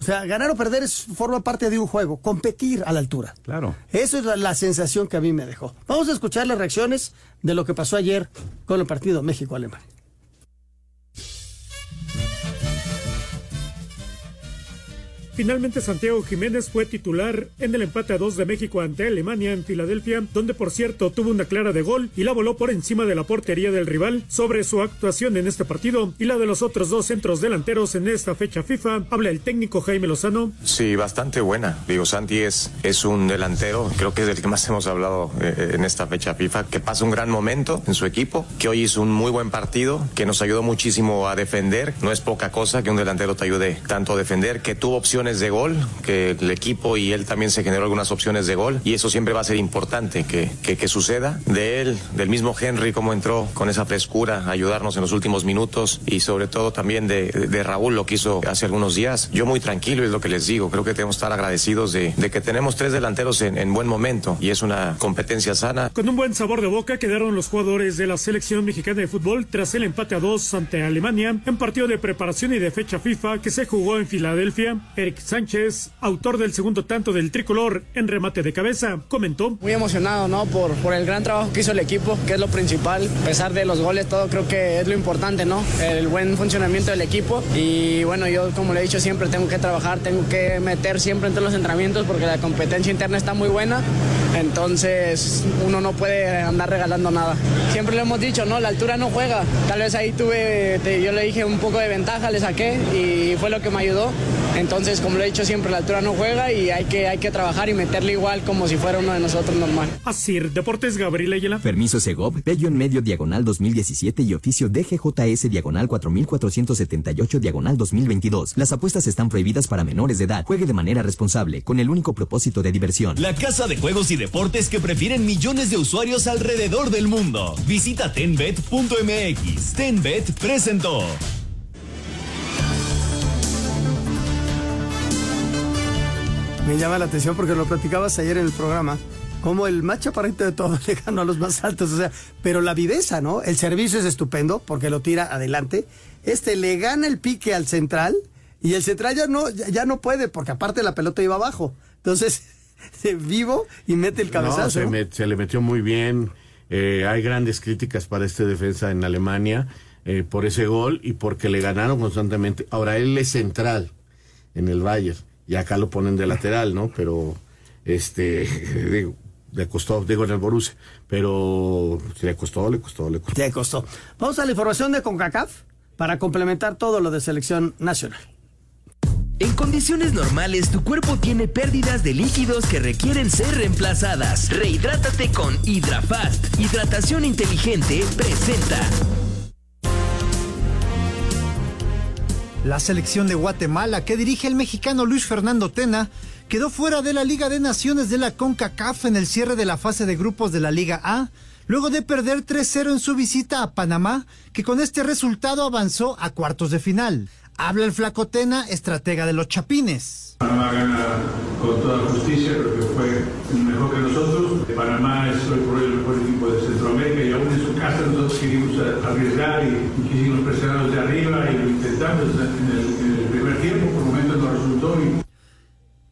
O 0.00 0.04
sea, 0.04 0.24
ganar 0.24 0.50
o 0.50 0.56
perder 0.56 0.82
es, 0.82 1.04
forma 1.14 1.40
parte 1.40 1.68
de 1.68 1.78
un 1.78 1.86
juego, 1.86 2.16
competir 2.16 2.82
a 2.86 2.92
la 2.92 2.98
altura. 3.00 3.34
Claro. 3.42 3.74
Eso 3.90 4.16
es 4.16 4.24
la, 4.24 4.36
la 4.36 4.54
sensación 4.54 5.06
que 5.06 5.18
a 5.18 5.20
mí 5.20 5.34
me 5.34 5.44
dejó. 5.44 5.74
Vamos 5.86 6.08
a 6.08 6.12
escuchar 6.12 6.46
las 6.46 6.56
reacciones 6.56 7.12
de 7.42 7.54
lo 7.54 7.66
que 7.66 7.74
pasó 7.74 7.98
ayer 7.98 8.30
con 8.64 8.80
el 8.80 8.86
partido 8.86 9.22
México-Alemania. 9.22 9.86
Finalmente 15.34 15.80
Santiago 15.80 16.22
Jiménez 16.22 16.68
fue 16.68 16.84
titular 16.84 17.48
en 17.58 17.74
el 17.74 17.80
empate 17.80 18.12
a 18.12 18.18
dos 18.18 18.36
de 18.36 18.44
México 18.44 18.82
ante 18.82 19.06
Alemania 19.06 19.52
en 19.52 19.64
Filadelfia, 19.64 20.22
donde 20.34 20.52
por 20.52 20.70
cierto 20.70 21.10
tuvo 21.10 21.30
una 21.30 21.46
clara 21.46 21.72
de 21.72 21.80
gol 21.80 22.10
y 22.16 22.24
la 22.24 22.32
voló 22.32 22.58
por 22.58 22.70
encima 22.70 23.06
de 23.06 23.14
la 23.14 23.24
portería 23.24 23.70
del 23.70 23.86
rival. 23.86 24.24
Sobre 24.28 24.62
su 24.62 24.82
actuación 24.82 25.38
en 25.38 25.46
este 25.46 25.64
partido 25.64 26.12
y 26.18 26.26
la 26.26 26.36
de 26.36 26.44
los 26.44 26.60
otros 26.60 26.90
dos 26.90 27.06
centros 27.06 27.40
delanteros 27.40 27.94
en 27.94 28.08
esta 28.08 28.34
fecha 28.34 28.62
FIFA, 28.62 29.04
habla 29.08 29.30
el 29.30 29.40
técnico 29.40 29.80
Jaime 29.80 30.06
Lozano. 30.06 30.52
Sí, 30.64 30.96
bastante 30.96 31.40
buena. 31.40 31.78
Digo, 31.88 32.04
Santi 32.04 32.40
es, 32.40 32.70
es 32.82 33.06
un 33.06 33.26
delantero, 33.26 33.90
creo 33.96 34.12
que 34.12 34.20
es 34.22 34.26
del 34.26 34.42
que 34.42 34.48
más 34.48 34.68
hemos 34.68 34.86
hablado 34.86 35.30
eh, 35.40 35.72
en 35.72 35.86
esta 35.86 36.06
fecha 36.06 36.34
FIFA, 36.34 36.66
que 36.66 36.78
pasa 36.78 37.06
un 37.06 37.10
gran 37.10 37.30
momento 37.30 37.82
en 37.86 37.94
su 37.94 38.04
equipo, 38.04 38.46
que 38.58 38.68
hoy 38.68 38.82
hizo 38.82 39.00
un 39.00 39.10
muy 39.10 39.30
buen 39.30 39.50
partido, 39.50 40.06
que 40.14 40.26
nos 40.26 40.42
ayudó 40.42 40.62
muchísimo 40.62 41.26
a 41.26 41.36
defender. 41.36 41.94
No 42.02 42.12
es 42.12 42.20
poca 42.20 42.52
cosa 42.52 42.82
que 42.82 42.90
un 42.90 42.96
delantero 42.96 43.34
te 43.34 43.44
ayude 43.44 43.78
tanto 43.86 44.12
a 44.12 44.16
defender, 44.16 44.60
que 44.60 44.74
tuvo 44.74 44.96
opciones 44.96 45.21
de 45.22 45.50
gol, 45.50 45.76
que 46.02 46.30
el 46.32 46.50
equipo 46.50 46.96
y 46.96 47.12
él 47.12 47.24
también 47.24 47.50
se 47.50 47.62
generó 47.62 47.84
algunas 47.84 48.10
opciones 48.10 48.46
de 48.46 48.54
gol, 48.54 48.80
y 48.84 48.94
eso 48.94 49.10
siempre 49.10 49.34
va 49.34 49.40
a 49.40 49.44
ser 49.44 49.56
importante 49.56 50.24
que, 50.24 50.50
que, 50.62 50.76
que 50.76 50.88
suceda. 50.88 51.40
De 51.46 51.80
él, 51.80 51.98
del 52.16 52.28
mismo 52.28 52.54
Henry, 52.58 52.92
cómo 52.92 53.12
entró 53.12 53.48
con 53.54 53.68
esa 53.68 53.84
frescura, 53.86 54.50
ayudarnos 54.50 54.96
en 54.96 55.02
los 55.02 55.12
últimos 55.12 55.44
minutos, 55.44 56.00
y 56.06 56.20
sobre 56.20 56.46
todo 56.48 56.72
también 56.72 57.06
de, 57.08 57.30
de 57.30 57.62
Raúl, 57.62 57.94
lo 57.94 58.06
que 58.06 58.16
hizo 58.16 58.40
hace 58.48 58.66
algunos 58.66 58.94
días. 58.94 59.30
Yo 59.32 59.46
muy 59.46 59.60
tranquilo 59.60 60.04
es 60.04 60.10
lo 60.10 60.20
que 60.20 60.28
les 60.28 60.46
digo, 60.46 60.70
creo 60.70 60.84
que 60.84 60.94
tenemos 60.94 61.16
que 61.16 61.18
estar 61.18 61.32
agradecidos 61.32 61.92
de, 61.92 62.14
de 62.16 62.30
que 62.30 62.40
tenemos 62.40 62.76
tres 62.76 62.92
delanteros 62.92 63.40
en, 63.42 63.58
en 63.58 63.72
buen 63.72 63.86
momento, 63.86 64.36
y 64.40 64.50
es 64.50 64.62
una 64.62 64.96
competencia 64.98 65.54
sana. 65.54 65.90
Con 65.90 66.08
un 66.08 66.16
buen 66.16 66.34
sabor 66.34 66.60
de 66.60 66.66
boca 66.66 66.98
quedaron 66.98 67.34
los 67.34 67.48
jugadores 67.48 67.96
de 67.96 68.06
la 68.06 68.16
selección 68.16 68.64
mexicana 68.64 69.00
de 69.00 69.08
fútbol 69.08 69.46
tras 69.46 69.74
el 69.74 69.84
empate 69.84 70.14
a 70.14 70.20
dos 70.20 70.54
ante 70.54 70.82
Alemania 70.82 71.36
en 71.44 71.56
partido 71.56 71.86
de 71.86 71.98
preparación 71.98 72.52
y 72.54 72.58
de 72.58 72.70
fecha 72.70 72.98
FIFA 72.98 73.40
que 73.40 73.50
se 73.50 73.66
jugó 73.66 73.98
en 73.98 74.06
Filadelfia. 74.06 74.78
Eric 74.96 75.11
Sánchez, 75.18 75.90
autor 76.00 76.38
del 76.38 76.52
segundo 76.52 76.84
tanto 76.84 77.12
del 77.12 77.30
tricolor 77.30 77.82
en 77.94 78.08
remate 78.08 78.42
de 78.42 78.52
cabeza, 78.52 79.00
comentó. 79.08 79.58
Muy 79.60 79.72
emocionado, 79.72 80.28
¿no? 80.28 80.46
Por, 80.46 80.72
por 80.76 80.94
el 80.94 81.06
gran 81.06 81.22
trabajo 81.22 81.52
que 81.52 81.60
hizo 81.60 81.72
el 81.72 81.78
equipo, 81.78 82.18
que 82.26 82.34
es 82.34 82.40
lo 82.40 82.48
principal. 82.48 83.08
A 83.22 83.24
pesar 83.26 83.52
de 83.52 83.64
los 83.64 83.80
goles, 83.80 84.06
todo 84.06 84.28
creo 84.28 84.46
que 84.48 84.80
es 84.80 84.88
lo 84.88 84.94
importante, 84.94 85.44
¿no? 85.44 85.62
El 85.80 86.08
buen 86.08 86.36
funcionamiento 86.36 86.90
del 86.90 87.00
equipo. 87.00 87.42
Y 87.54 88.04
bueno, 88.04 88.28
yo 88.28 88.50
como 88.50 88.74
le 88.74 88.80
he 88.80 88.82
dicho 88.82 89.00
siempre, 89.00 89.28
tengo 89.28 89.48
que 89.48 89.58
trabajar, 89.58 89.98
tengo 89.98 90.28
que 90.28 90.60
meter 90.60 91.00
siempre 91.00 91.28
entre 91.28 91.42
los 91.42 91.54
entrenamientos 91.54 92.06
porque 92.06 92.26
la 92.26 92.38
competencia 92.38 92.90
interna 92.90 93.16
está 93.16 93.34
muy 93.34 93.48
buena. 93.48 93.80
Entonces 94.38 95.44
uno 95.66 95.80
no 95.80 95.92
puede 95.92 96.28
andar 96.40 96.68
regalando 96.70 97.10
nada. 97.10 97.36
Siempre 97.72 97.96
le 97.96 98.02
hemos 98.02 98.20
dicho, 98.20 98.44
no, 98.44 98.60
la 98.60 98.68
altura 98.68 98.96
no 98.96 99.10
juega. 99.10 99.44
Tal 99.68 99.80
vez 99.80 99.94
ahí 99.94 100.12
tuve, 100.12 100.80
te- 100.82 101.02
yo 101.02 101.12
le 101.12 101.22
dije 101.24 101.44
un 101.44 101.58
poco 101.58 101.78
de 101.78 101.88
ventaja, 101.88 102.30
le 102.30 102.40
saqué 102.40 102.74
y 102.94 103.36
fue 103.38 103.50
lo 103.50 103.60
que 103.60 103.70
me 103.70 103.78
ayudó. 103.78 104.10
Entonces, 104.56 105.00
como 105.00 105.16
lo 105.16 105.22
he 105.24 105.26
dicho 105.26 105.44
siempre, 105.46 105.70
la 105.70 105.78
altura 105.78 106.02
no 106.02 106.12
juega 106.12 106.52
y 106.52 106.68
hay 106.70 106.84
que, 106.84 107.08
hay 107.08 107.16
que 107.16 107.30
trabajar 107.30 107.70
y 107.70 107.74
meterle 107.74 108.12
igual 108.12 108.42
como 108.42 108.68
si 108.68 108.76
fuera 108.76 108.98
uno 108.98 109.12
de 109.14 109.20
nosotros 109.20 109.56
normal. 109.56 109.88
Así, 110.04 110.38
Deportes 110.40 110.98
Gabriel 110.98 111.32
Ayala. 111.32 111.58
Permiso 111.58 112.00
Segov, 112.00 112.34
Bello 112.44 112.68
en 112.68 112.76
medio 112.76 113.00
diagonal 113.00 113.44
2017 113.46 114.22
y 114.22 114.34
oficio 114.34 114.68
DGJS 114.68 115.48
diagonal 115.50 115.88
4478 115.88 117.40
diagonal 117.40 117.76
2022. 117.78 118.52
Las 118.56 118.72
apuestas 118.72 119.06
están 119.06 119.30
prohibidas 119.30 119.66
para 119.68 119.84
menores 119.84 120.18
de 120.18 120.24
edad. 120.24 120.44
Juegue 120.46 120.66
de 120.66 120.72
manera 120.74 121.02
responsable, 121.02 121.62
con 121.62 121.80
el 121.80 121.88
único 121.88 122.12
propósito 122.12 122.62
de 122.62 122.72
diversión. 122.72 123.16
La 123.20 123.34
casa 123.34 123.66
de 123.66 123.78
juegos 123.78 124.10
y 124.10 124.16
deportes 124.22 124.68
que 124.68 124.78
prefieren 124.78 125.26
millones 125.26 125.70
de 125.70 125.78
usuarios 125.78 126.28
alrededor 126.28 126.90
del 126.90 127.08
mundo. 127.08 127.56
Visita 127.66 128.12
tenbet.mx. 128.12 129.72
Tenbet 129.74 130.32
presentó. 130.38 131.00
Me 136.68 136.78
llama 136.78 137.00
la 137.00 137.06
atención 137.06 137.34
porque 137.34 137.56
lo 137.56 137.64
platicabas 137.64 138.16
ayer 138.20 138.36
en 138.36 138.46
el 138.46 138.52
programa. 138.52 138.96
Como 139.42 139.66
el 139.66 139.82
más 139.82 139.98
chaparrito 139.98 140.44
de 140.44 140.52
todos 140.52 140.86
le 140.86 140.94
ganó 140.94 141.22
a 141.22 141.24
los 141.24 141.38
más 141.38 141.64
altos, 141.64 141.90
o 141.90 141.96
sea, 141.96 142.12
pero 142.44 142.60
la 142.60 142.74
viveza, 142.74 143.20
¿no? 143.20 143.42
El 143.42 143.56
servicio 143.56 143.98
es 143.98 144.04
estupendo 144.04 144.60
porque 144.60 144.88
lo 144.88 145.00
tira 145.00 145.24
adelante. 145.34 145.84
Este 146.22 146.54
le 146.54 146.76
gana 146.76 147.08
el 147.08 147.18
pique 147.18 147.56
al 147.56 147.66
central 147.66 148.14
y 148.60 148.74
el 148.74 148.84
central 148.84 149.16
ya 149.16 149.26
no, 149.26 149.50
ya, 149.50 149.68
ya 149.68 149.84
no 149.84 150.00
puede 150.00 150.28
porque 150.28 150.52
aparte 150.52 150.84
la 150.84 150.94
pelota 150.94 151.22
iba 151.22 151.34
abajo. 151.34 151.74
Entonces, 151.96 152.42
vivo 153.18 153.66
y 153.86 153.96
mete 153.96 154.22
el 154.22 154.30
cabezazo. 154.30 154.80
No, 154.80 155.06
se, 155.10 155.26
le 155.26 155.36
metió 155.36 155.60
muy 155.60 155.80
bien. 155.80 156.30
Eh, 156.70 157.06
hay 157.06 157.22
grandes 157.22 157.60
críticas 157.60 158.06
para 158.06 158.24
este 158.24 158.46
defensa 158.46 158.90
en 158.90 159.04
Alemania 159.04 159.68
eh, 160.04 160.24
por 160.28 160.46
ese 160.46 160.66
gol 160.66 161.00
y 161.02 161.14
porque 161.14 161.48
le 161.48 161.60
ganaron 161.60 162.00
constantemente. 162.00 162.66
Ahora 162.70 162.96
él 162.96 163.16
es 163.18 163.28
central 163.28 163.90
en 164.54 164.68
el 164.68 164.80
Bayern 164.80 165.18
y 165.46 165.56
acá 165.56 165.76
lo 165.76 165.90
ponen 165.90 166.16
de 166.16 166.26
lateral, 166.26 166.74
¿no? 166.74 166.90
Pero 166.96 167.36
este 167.84 168.46
digo, 168.90 169.14
le 169.52 169.68
costó, 169.68 170.04
digo 170.04 170.24
en 170.24 170.30
el 170.30 170.38
Borussia, 170.38 170.74
pero 171.08 171.98
le 172.20 172.36
costó, 172.36 172.70
le 172.70 172.80
costó, 172.80 173.10
le 173.10 173.20
costó. 173.20 173.40
Le 173.40 173.50
costó. 173.50 173.84
Vamos 174.18 174.38
a 174.38 174.44
la 174.44 174.52
información 174.52 174.92
de 174.92 175.02
CONCACAF 175.02 175.62
para 175.96 176.18
complementar 176.18 176.76
todo 176.76 177.00
lo 177.00 177.10
de 177.10 177.20
selección 177.20 177.74
nacional. 177.78 178.20
En 179.42 179.56
condiciones 179.56 180.12
normales, 180.12 180.70
tu 180.70 180.84
cuerpo 180.84 181.16
tiene 181.16 181.48
pérdidas 181.48 182.04
de 182.04 182.14
líquidos 182.14 182.64
que 182.64 182.78
requieren 182.78 183.28
ser 183.28 183.52
reemplazadas. 183.56 184.48
Rehidrátate 184.50 185.32
con 185.32 185.58
HidraFast. 185.64 186.60
Hidratación 186.60 187.24
inteligente 187.24 188.04
presenta. 188.16 188.78
La 192.64 192.78
selección 192.78 193.26
de 193.26 193.34
Guatemala, 193.34 194.04
que 194.04 194.16
dirige 194.16 194.46
el 194.46 194.54
mexicano 194.54 195.06
Luis 195.06 195.26
Fernando 195.26 195.72
Tena, 195.72 196.08
quedó 196.48 196.70
fuera 196.70 197.02
de 197.02 197.12
la 197.12 197.24
Liga 197.24 197.48
de 197.48 197.58
Naciones 197.58 198.10
de 198.10 198.18
la 198.18 198.30
CONCACAF 198.36 199.06
en 199.06 199.16
el 199.16 199.26
cierre 199.26 199.56
de 199.56 199.64
la 199.64 199.76
fase 199.76 200.06
de 200.06 200.14
grupos 200.14 200.52
de 200.52 200.60
la 200.60 200.70
Liga 200.70 201.00
A, 201.02 201.30
luego 201.66 201.90
de 201.90 202.02
perder 202.02 202.46
3-0 202.46 202.92
en 202.92 203.00
su 203.00 203.16
visita 203.16 203.64
a 203.64 203.74
Panamá, 203.74 204.24
que 204.52 204.62
con 204.62 204.80
este 204.80 205.02
resultado 205.02 205.64
avanzó 205.64 206.16
a 206.20 206.30
cuartos 206.30 206.70
de 206.70 206.78
final. 206.78 207.28
Habla 207.64 207.84
el 207.84 207.92
flaco 207.92 208.26
Tena, 208.26 208.66
estratega 208.68 209.24
de 209.24 209.32
los 209.32 209.46
Chapines. 209.46 210.34
Panamá 210.40 210.72
gana 210.72 211.06
con 211.60 211.80
toda 211.80 212.08
justicia, 212.08 212.54
creo 212.54 212.74
que 212.74 212.82
fue 212.82 213.56
mejor 213.56 213.94
que 213.94 213.98
nosotros. 213.98 214.66
Panamá 214.74 215.30
es 215.30 215.48
hoy 215.48 215.60
por 215.60 215.76
hoy 215.76 215.84
el 215.84 215.90
mejor 215.98 216.16
equipo 216.22 216.50
de 216.50 216.60
Centroamérica 216.60 217.22
y 217.22 217.32
aún 217.32 217.46
en 217.52 217.64
su 217.64 217.74
casa 217.76 218.00
nosotros 218.00 218.40
quisimos 218.40 219.04
arriesgar 219.04 219.62
y, 219.62 219.68
y 219.68 220.08
quisimos 220.08 220.40
presionarlos 220.40 220.90
de 220.90 220.98
arriba 220.98 221.50
y 221.52 221.56
lo 221.56 221.70
intentamos 221.70 222.34
en 222.34 222.40
el, 222.40 222.94
en 222.98 223.18
el 223.20 223.28
primer 223.30 223.60
tiempo, 223.60 223.92
por 223.92 224.04
momentos 224.06 224.36
no 224.38 224.52
resultó 224.52 225.00
y 225.00 225.22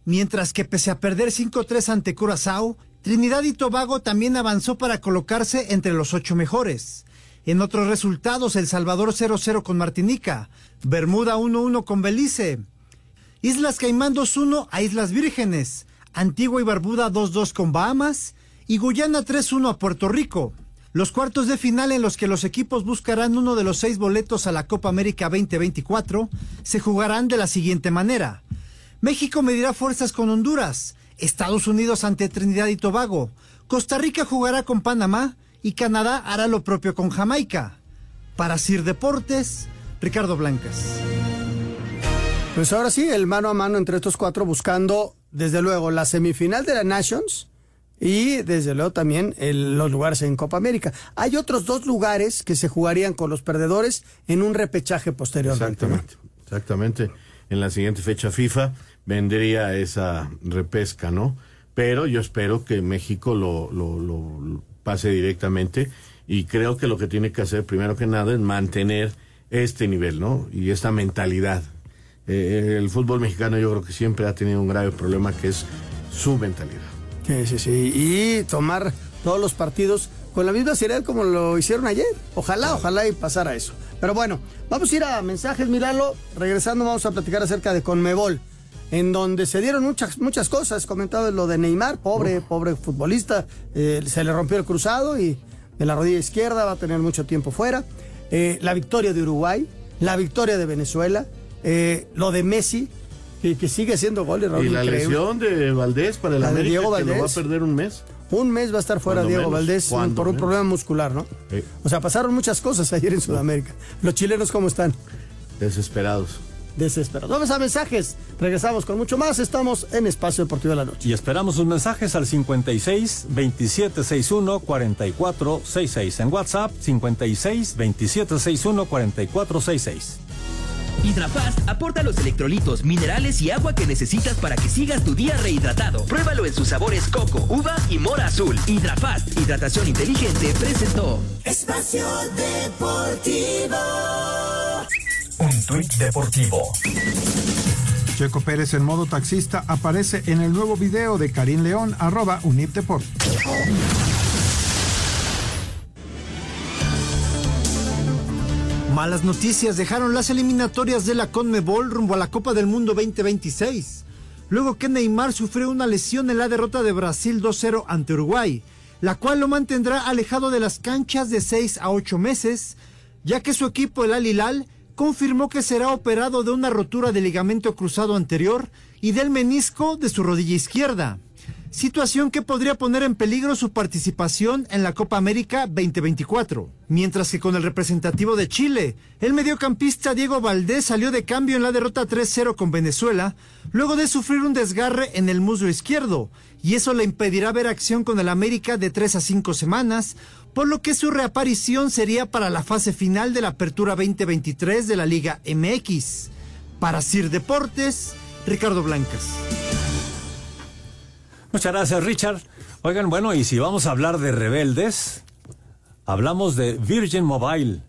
Mientras 0.04 0.52
que 0.52 0.64
pese 0.64 0.92
a 0.92 1.00
perder 1.00 1.30
5-3 1.30 1.88
ante 1.88 2.14
Curazao, 2.14 2.76
Trinidad 3.02 3.42
y 3.42 3.54
Tobago 3.54 3.98
también 3.98 4.36
avanzó 4.36 4.78
para 4.78 5.00
colocarse 5.00 5.74
entre 5.74 5.94
los 5.94 6.14
ocho 6.14 6.36
mejores. 6.36 7.06
En 7.46 7.62
otros 7.62 7.86
resultados, 7.86 8.54
El 8.56 8.66
Salvador 8.66 9.10
0-0 9.10 9.62
con 9.62 9.78
Martinica, 9.78 10.50
Bermuda 10.82 11.36
1-1 11.36 11.84
con 11.84 12.02
Belice, 12.02 12.58
Islas 13.40 13.78
Caimán 13.78 14.14
2-1 14.14 14.68
a 14.70 14.82
Islas 14.82 15.12
Vírgenes, 15.12 15.86
Antigua 16.12 16.60
y 16.60 16.64
Barbuda 16.64 17.10
2-2 17.10 17.54
con 17.54 17.72
Bahamas 17.72 18.34
y 18.66 18.76
Guyana 18.76 19.20
3-1 19.20 19.70
a 19.70 19.78
Puerto 19.78 20.08
Rico. 20.10 20.52
Los 20.92 21.12
cuartos 21.12 21.46
de 21.46 21.56
final 21.56 21.92
en 21.92 22.02
los 22.02 22.18
que 22.18 22.26
los 22.26 22.44
equipos 22.44 22.84
buscarán 22.84 23.38
uno 23.38 23.54
de 23.54 23.64
los 23.64 23.78
seis 23.78 23.96
boletos 23.96 24.46
a 24.46 24.52
la 24.52 24.66
Copa 24.66 24.90
América 24.90 25.30
2024 25.30 26.28
se 26.62 26.80
jugarán 26.80 27.28
de 27.28 27.38
la 27.38 27.46
siguiente 27.46 27.90
manera. 27.90 28.42
México 29.00 29.40
medirá 29.40 29.72
fuerzas 29.72 30.12
con 30.12 30.28
Honduras, 30.28 30.96
Estados 31.16 31.66
Unidos 31.66 32.04
ante 32.04 32.28
Trinidad 32.28 32.66
y 32.66 32.76
Tobago, 32.76 33.30
Costa 33.66 33.96
Rica 33.96 34.26
jugará 34.26 34.64
con 34.64 34.82
Panamá 34.82 35.36
y 35.62 35.72
Canadá 35.72 36.18
hará 36.18 36.46
lo 36.46 36.62
propio 36.64 36.94
con 36.94 37.10
Jamaica. 37.10 37.76
Para 38.36 38.56
Sir 38.58 38.84
Deportes, 38.84 39.68
Ricardo 40.00 40.36
Blancas. 40.36 41.00
Pues 42.54 42.72
ahora 42.72 42.90
sí, 42.90 43.08
el 43.08 43.26
mano 43.26 43.48
a 43.48 43.54
mano 43.54 43.78
entre 43.78 43.96
estos 43.96 44.16
cuatro 44.16 44.44
buscando, 44.44 45.14
desde 45.30 45.62
luego, 45.62 45.90
la 45.90 46.04
semifinal 46.04 46.64
de 46.64 46.74
la 46.74 46.84
Nations 46.84 47.48
y 48.00 48.42
desde 48.42 48.74
luego 48.74 48.92
también 48.92 49.34
el- 49.38 49.76
los 49.78 49.90
lugares 49.90 50.22
en 50.22 50.36
Copa 50.36 50.56
América. 50.56 50.92
Hay 51.14 51.36
otros 51.36 51.64
dos 51.66 51.86
lugares 51.86 52.42
que 52.42 52.56
se 52.56 52.68
jugarían 52.68 53.12
con 53.14 53.30
los 53.30 53.42
perdedores 53.42 54.04
en 54.26 54.42
un 54.42 54.54
repechaje 54.54 55.12
posteriormente. 55.12 55.86
¿no? 55.86 55.94
Exactamente, 55.96 56.28
exactamente. 56.44 57.10
En 57.50 57.60
la 57.60 57.70
siguiente 57.70 58.02
fecha 58.02 58.30
FIFA 58.30 58.72
vendría 59.06 59.74
esa 59.76 60.30
repesca, 60.42 61.10
¿no? 61.10 61.36
Pero 61.74 62.06
yo 62.06 62.20
espero 62.20 62.64
que 62.64 62.82
México 62.82 63.34
lo, 63.34 63.70
lo, 63.72 63.98
lo- 64.00 64.40
lo 64.40 64.64
pase 64.90 65.10
directamente 65.10 65.88
y 66.26 66.46
creo 66.46 66.76
que 66.76 66.88
lo 66.88 66.98
que 66.98 67.06
tiene 67.06 67.30
que 67.30 67.42
hacer 67.42 67.64
primero 67.64 67.94
que 67.94 68.08
nada 68.08 68.32
es 68.32 68.40
mantener 68.40 69.12
este 69.48 69.86
nivel, 69.86 70.18
¿no? 70.18 70.48
Y 70.52 70.70
esta 70.70 70.90
mentalidad. 70.90 71.62
Eh, 72.26 72.74
el 72.76 72.90
fútbol 72.90 73.20
mexicano 73.20 73.56
yo 73.56 73.70
creo 73.70 73.82
que 73.84 73.92
siempre 73.92 74.26
ha 74.26 74.34
tenido 74.34 74.60
un 74.60 74.66
grave 74.66 74.90
problema 74.90 75.32
que 75.32 75.46
es 75.46 75.64
su 76.12 76.38
mentalidad. 76.38 76.82
Sí, 77.24 77.46
sí, 77.46 77.58
sí. 77.60 77.92
Y 77.94 78.42
tomar 78.50 78.92
todos 79.22 79.40
los 79.40 79.54
partidos 79.54 80.10
con 80.34 80.44
la 80.44 80.50
misma 80.50 80.74
seriedad 80.74 81.04
como 81.04 81.22
lo 81.22 81.56
hicieron 81.56 81.86
ayer. 81.86 82.06
Ojalá, 82.34 82.74
ojalá 82.74 83.06
y 83.06 83.12
pasara 83.12 83.54
eso. 83.54 83.72
Pero 84.00 84.12
bueno, 84.12 84.40
vamos 84.68 84.90
a 84.90 84.96
ir 84.96 85.04
a 85.04 85.22
mensajes, 85.22 85.68
Milalo. 85.68 86.16
Regresando 86.36 86.84
vamos 86.84 87.06
a 87.06 87.12
platicar 87.12 87.44
acerca 87.44 87.72
de 87.72 87.82
Conmebol, 87.82 88.40
en 88.90 89.12
donde 89.12 89.46
se 89.46 89.60
dieron 89.60 89.82
muchas, 89.84 90.18
muchas 90.18 90.48
cosas. 90.48 90.86
Comentado 90.86 91.30
lo 91.30 91.46
de 91.46 91.58
Neymar, 91.58 91.98
pobre, 91.98 92.40
pobre 92.40 92.74
futbolista. 92.76 93.46
eh, 93.74 94.02
se 94.06 94.24
le 94.24 94.32
rompió 94.32 94.56
el 94.56 94.64
cruzado 94.64 95.18
y 95.18 95.38
de 95.78 95.86
la 95.86 95.94
rodilla 95.94 96.18
izquierda 96.18 96.64
va 96.64 96.72
a 96.72 96.76
tener 96.76 96.98
mucho 96.98 97.24
tiempo 97.26 97.50
fuera. 97.50 97.84
Eh, 98.30 98.58
la 98.62 98.74
victoria 98.74 99.12
de 99.12 99.22
Uruguay, 99.22 99.66
la 100.00 100.16
victoria 100.16 100.58
de 100.58 100.66
Venezuela, 100.66 101.26
eh, 101.62 102.06
lo 102.14 102.30
de 102.32 102.42
Messi, 102.42 102.88
que, 103.42 103.56
que 103.56 103.68
sigue 103.68 103.94
haciendo 103.94 104.24
goles. 104.24 104.50
Raúl, 104.50 104.66
Y 104.66 104.68
la 104.70 104.84
increíble. 104.84 105.08
lesión 105.08 105.38
de 105.38 105.72
Valdés 105.72 106.16
para 106.18 106.36
el 106.36 106.42
La 106.42 106.48
de 106.52 106.60
América, 106.60 106.80
que 106.98 107.04
lo 107.04 107.18
va 107.18 107.26
a 107.26 107.34
perder 107.34 107.62
un 107.62 107.74
mes. 107.74 108.02
Un 108.32 108.50
mes 108.50 108.72
va 108.72 108.76
a 108.76 108.80
estar 108.80 109.00
fuera 109.00 109.22
Cuando 109.22 109.28
Diego 109.28 109.50
menos, 109.50 109.66
Valdés 109.66 110.14
por 110.14 110.28
un 110.28 110.36
problema 110.36 110.62
muscular, 110.62 111.12
¿no? 111.12 111.26
Sí. 111.50 111.64
O 111.82 111.88
sea, 111.88 112.00
pasaron 112.00 112.32
muchas 112.32 112.60
cosas 112.60 112.92
ayer 112.92 113.12
en 113.12 113.20
Sudamérica. 113.20 113.72
Los 114.02 114.14
chilenos, 114.14 114.52
¿cómo 114.52 114.68
están? 114.68 114.94
Desesperados. 115.58 116.38
Desesperados. 116.80 117.30
Vamos 117.30 117.50
a 117.50 117.58
mensajes. 117.58 118.16
Regresamos 118.40 118.84
con 118.84 118.96
mucho 118.96 119.18
más. 119.18 119.38
Estamos 119.38 119.86
en 119.92 120.06
Espacio 120.06 120.44
Deportivo 120.44 120.70
de 120.70 120.76
la 120.76 120.84
Noche. 120.84 121.08
Y 121.08 121.12
esperamos 121.12 121.56
sus 121.56 121.66
mensajes 121.66 122.16
al 122.16 122.26
56 122.26 123.26
2761 123.28 124.60
4466. 124.60 126.20
En 126.20 126.32
WhatsApp 126.32 126.72
56 126.80 127.76
2761 127.76 128.86
4466. 128.86 130.18
HidraFast 131.02 131.68
aporta 131.68 132.02
los 132.02 132.18
electrolitos, 132.18 132.84
minerales 132.84 133.40
y 133.40 133.50
agua 133.50 133.74
que 133.74 133.86
necesitas 133.86 134.34
para 134.34 134.56
que 134.56 134.68
sigas 134.68 135.02
tu 135.04 135.14
día 135.14 135.36
rehidratado. 135.38 136.04
Pruébalo 136.04 136.44
en 136.44 136.52
sus 136.52 136.68
sabores 136.68 137.08
coco, 137.08 137.46
uva 137.48 137.76
y 137.88 137.98
mora 137.98 138.26
azul. 138.26 138.58
HidraFast, 138.66 139.38
hidratación 139.38 139.88
inteligente, 139.88 140.52
presentó. 140.58 141.20
Espacio 141.44 142.06
Deportivo. 142.36 143.76
Un 145.60 145.66
tuit 145.66 145.94
deportivo. 145.98 146.72
Checo 148.16 148.40
Pérez 148.40 148.72
en 148.72 148.82
modo 148.82 149.04
taxista 149.04 149.62
aparece 149.66 150.22
en 150.24 150.40
el 150.40 150.54
nuevo 150.54 150.74
video 150.74 151.18
de 151.18 151.30
Karim 151.32 151.62
León, 151.62 151.94
arroba 151.98 152.40
Unip 152.44 152.72
Deport. 152.72 153.04
Malas 158.94 159.22
noticias 159.22 159.76
dejaron 159.76 160.14
las 160.14 160.30
eliminatorias 160.30 161.04
de 161.04 161.14
la 161.14 161.30
CONMEBOL 161.30 161.90
rumbo 161.90 162.14
a 162.14 162.16
la 162.16 162.30
Copa 162.30 162.54
del 162.54 162.66
Mundo 162.66 162.94
2026. 162.94 164.04
luego 164.48 164.78
que 164.78 164.88
Neymar 164.88 165.34
sufrió 165.34 165.68
una 165.70 165.86
lesión 165.86 166.30
en 166.30 166.38
la 166.38 166.48
derrota 166.48 166.82
de 166.82 166.92
Brasil 166.92 167.42
2-0 167.42 167.84
ante 167.86 168.14
Uruguay, 168.14 168.62
la 169.02 169.16
cual 169.16 169.40
lo 169.40 169.48
mantendrá 169.48 170.06
alejado 170.06 170.50
de 170.50 170.60
las 170.60 170.78
canchas 170.78 171.28
de 171.28 171.42
6 171.42 171.78
a 171.82 171.90
8 171.90 172.16
meses, 172.16 172.78
ya 173.24 173.40
que 173.40 173.52
su 173.52 173.66
equipo, 173.66 174.04
el 174.04 174.14
Al 174.14 174.26
Hilal, 174.26 174.66
confirmó 175.00 175.48
que 175.48 175.62
será 175.62 175.92
operado 175.94 176.42
de 176.42 176.50
una 176.50 176.68
rotura 176.68 177.10
de 177.10 177.22
ligamento 177.22 177.74
cruzado 177.74 178.16
anterior 178.16 178.68
y 179.00 179.12
del 179.12 179.30
menisco 179.30 179.96
de 179.96 180.10
su 180.10 180.22
rodilla 180.22 180.54
izquierda 180.54 181.18
situación 181.70 182.32
que 182.32 182.42
podría 182.42 182.74
poner 182.74 183.04
en 183.04 183.14
peligro 183.14 183.54
su 183.54 183.70
participación 183.70 184.66
en 184.70 184.82
la 184.82 184.92
Copa 184.92 185.16
América 185.16 185.68
2024. 185.68 186.68
Mientras 186.88 187.30
que 187.30 187.38
con 187.38 187.54
el 187.54 187.62
representativo 187.62 188.34
de 188.34 188.48
Chile, 188.48 188.96
el 189.20 189.34
mediocampista 189.34 190.14
Diego 190.14 190.40
Valdés 190.40 190.86
salió 190.86 191.12
de 191.12 191.24
cambio 191.24 191.56
en 191.56 191.62
la 191.62 191.70
derrota 191.70 192.06
3-0 192.08 192.56
con 192.56 192.72
Venezuela, 192.72 193.36
luego 193.70 193.94
de 193.94 194.08
sufrir 194.08 194.40
un 194.40 194.52
desgarre 194.52 195.10
en 195.14 195.28
el 195.28 195.40
muslo 195.40 195.68
izquierdo, 195.68 196.30
y 196.60 196.74
eso 196.74 196.92
le 196.92 197.04
impedirá 197.04 197.52
ver 197.52 197.68
acción 197.68 198.02
con 198.02 198.18
el 198.18 198.28
América 198.28 198.76
de 198.76 198.90
3 198.90 199.16
a 199.16 199.20
5 199.20 199.54
semanas, 199.54 200.16
por 200.54 200.66
lo 200.68 200.82
que 200.82 200.94
su 200.94 201.10
reaparición 201.10 201.90
sería 201.90 202.26
para 202.26 202.50
la 202.50 202.62
fase 202.62 202.92
final 202.92 203.32
de 203.32 203.40
la 203.40 203.48
Apertura 203.48 203.94
2023 203.94 204.86
de 204.86 204.96
la 204.96 205.06
Liga 205.06 205.40
MX. 205.46 206.30
Para 206.78 207.02
Sir 207.02 207.30
Deportes, 207.30 208.14
Ricardo 208.46 208.82
Blancas. 208.82 209.28
Muchas 211.52 211.72
gracias, 211.72 212.04
Richard. 212.04 212.40
Oigan, 212.82 213.10
bueno, 213.10 213.34
y 213.34 213.44
si 213.44 213.58
vamos 213.58 213.86
a 213.86 213.90
hablar 213.90 214.18
de 214.18 214.32
rebeldes, 214.32 215.24
hablamos 216.06 216.56
de 216.56 216.74
Virgin 216.74 217.24
Mobile, 217.24 217.82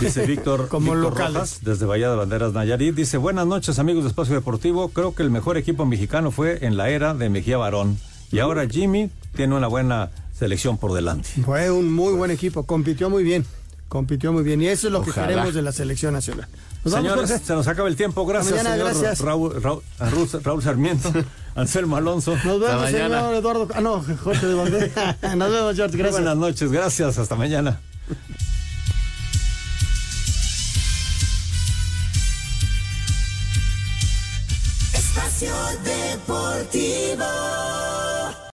Dice 0.00 0.26
Víctor, 0.26 0.68
Como 0.68 0.94
Rojas, 0.94 1.60
desde 1.62 1.86
Bahía 1.86 2.10
de 2.10 2.16
Banderas, 2.16 2.52
Nayarit. 2.52 2.94
Dice, 2.94 3.16
buenas 3.16 3.46
noches 3.46 3.78
amigos 3.78 4.04
de 4.04 4.08
Espacio 4.10 4.34
Deportivo. 4.34 4.88
Creo 4.88 5.14
que 5.14 5.22
el 5.22 5.30
mejor 5.30 5.56
equipo 5.56 5.86
mexicano 5.86 6.30
fue 6.30 6.64
en 6.66 6.76
la 6.76 6.88
era 6.88 7.14
de 7.14 7.28
Mejía 7.28 7.58
Barón. 7.58 7.98
Y 8.30 8.40
ahora 8.40 8.66
Jimmy 8.68 9.10
tiene 9.36 9.54
una 9.54 9.68
buena 9.68 10.10
selección 10.36 10.78
por 10.78 10.92
delante. 10.92 11.28
Fue 11.44 11.70
un 11.70 11.92
muy 11.92 12.14
buen 12.14 12.30
equipo, 12.30 12.64
compitió 12.64 13.08
muy 13.08 13.22
bien. 13.22 13.44
Compitió 13.88 14.32
muy 14.32 14.42
bien 14.42 14.60
y 14.60 14.66
eso 14.66 14.88
es 14.88 14.92
lo 14.92 15.02
que 15.02 15.12
queremos 15.12 15.54
de 15.54 15.62
la 15.62 15.70
selección 15.70 16.14
nacional. 16.14 16.48
Señores, 16.84 17.40
se 17.44 17.54
nos 17.54 17.68
acaba 17.68 17.88
el 17.88 17.96
tiempo. 17.96 18.26
Gracias, 18.26 18.60
señor 18.60 18.92
Raúl, 19.20 19.62
Raúl, 19.62 20.62
Sarmiento, 20.62 21.12
Anselmo 21.54 21.96
Alonso. 21.96 22.36
Nos 22.44 22.60
vemos, 22.60 22.90
señor 22.90 23.34
Eduardo. 23.34 23.68
Ah, 23.74 23.80
no, 23.80 24.02
Jorge 24.02 24.46
de. 24.46 24.54
Nos 25.36 25.50
vemos, 25.52 25.76
George. 25.76 25.96
Gracias. 25.96 26.12
buenas 26.12 26.36
noches. 26.36 26.72
Gracias. 26.72 27.18
Hasta 27.18 27.36
mañana. 27.36 27.80
Espacio 35.34 35.52
Deportivo. 35.82 37.24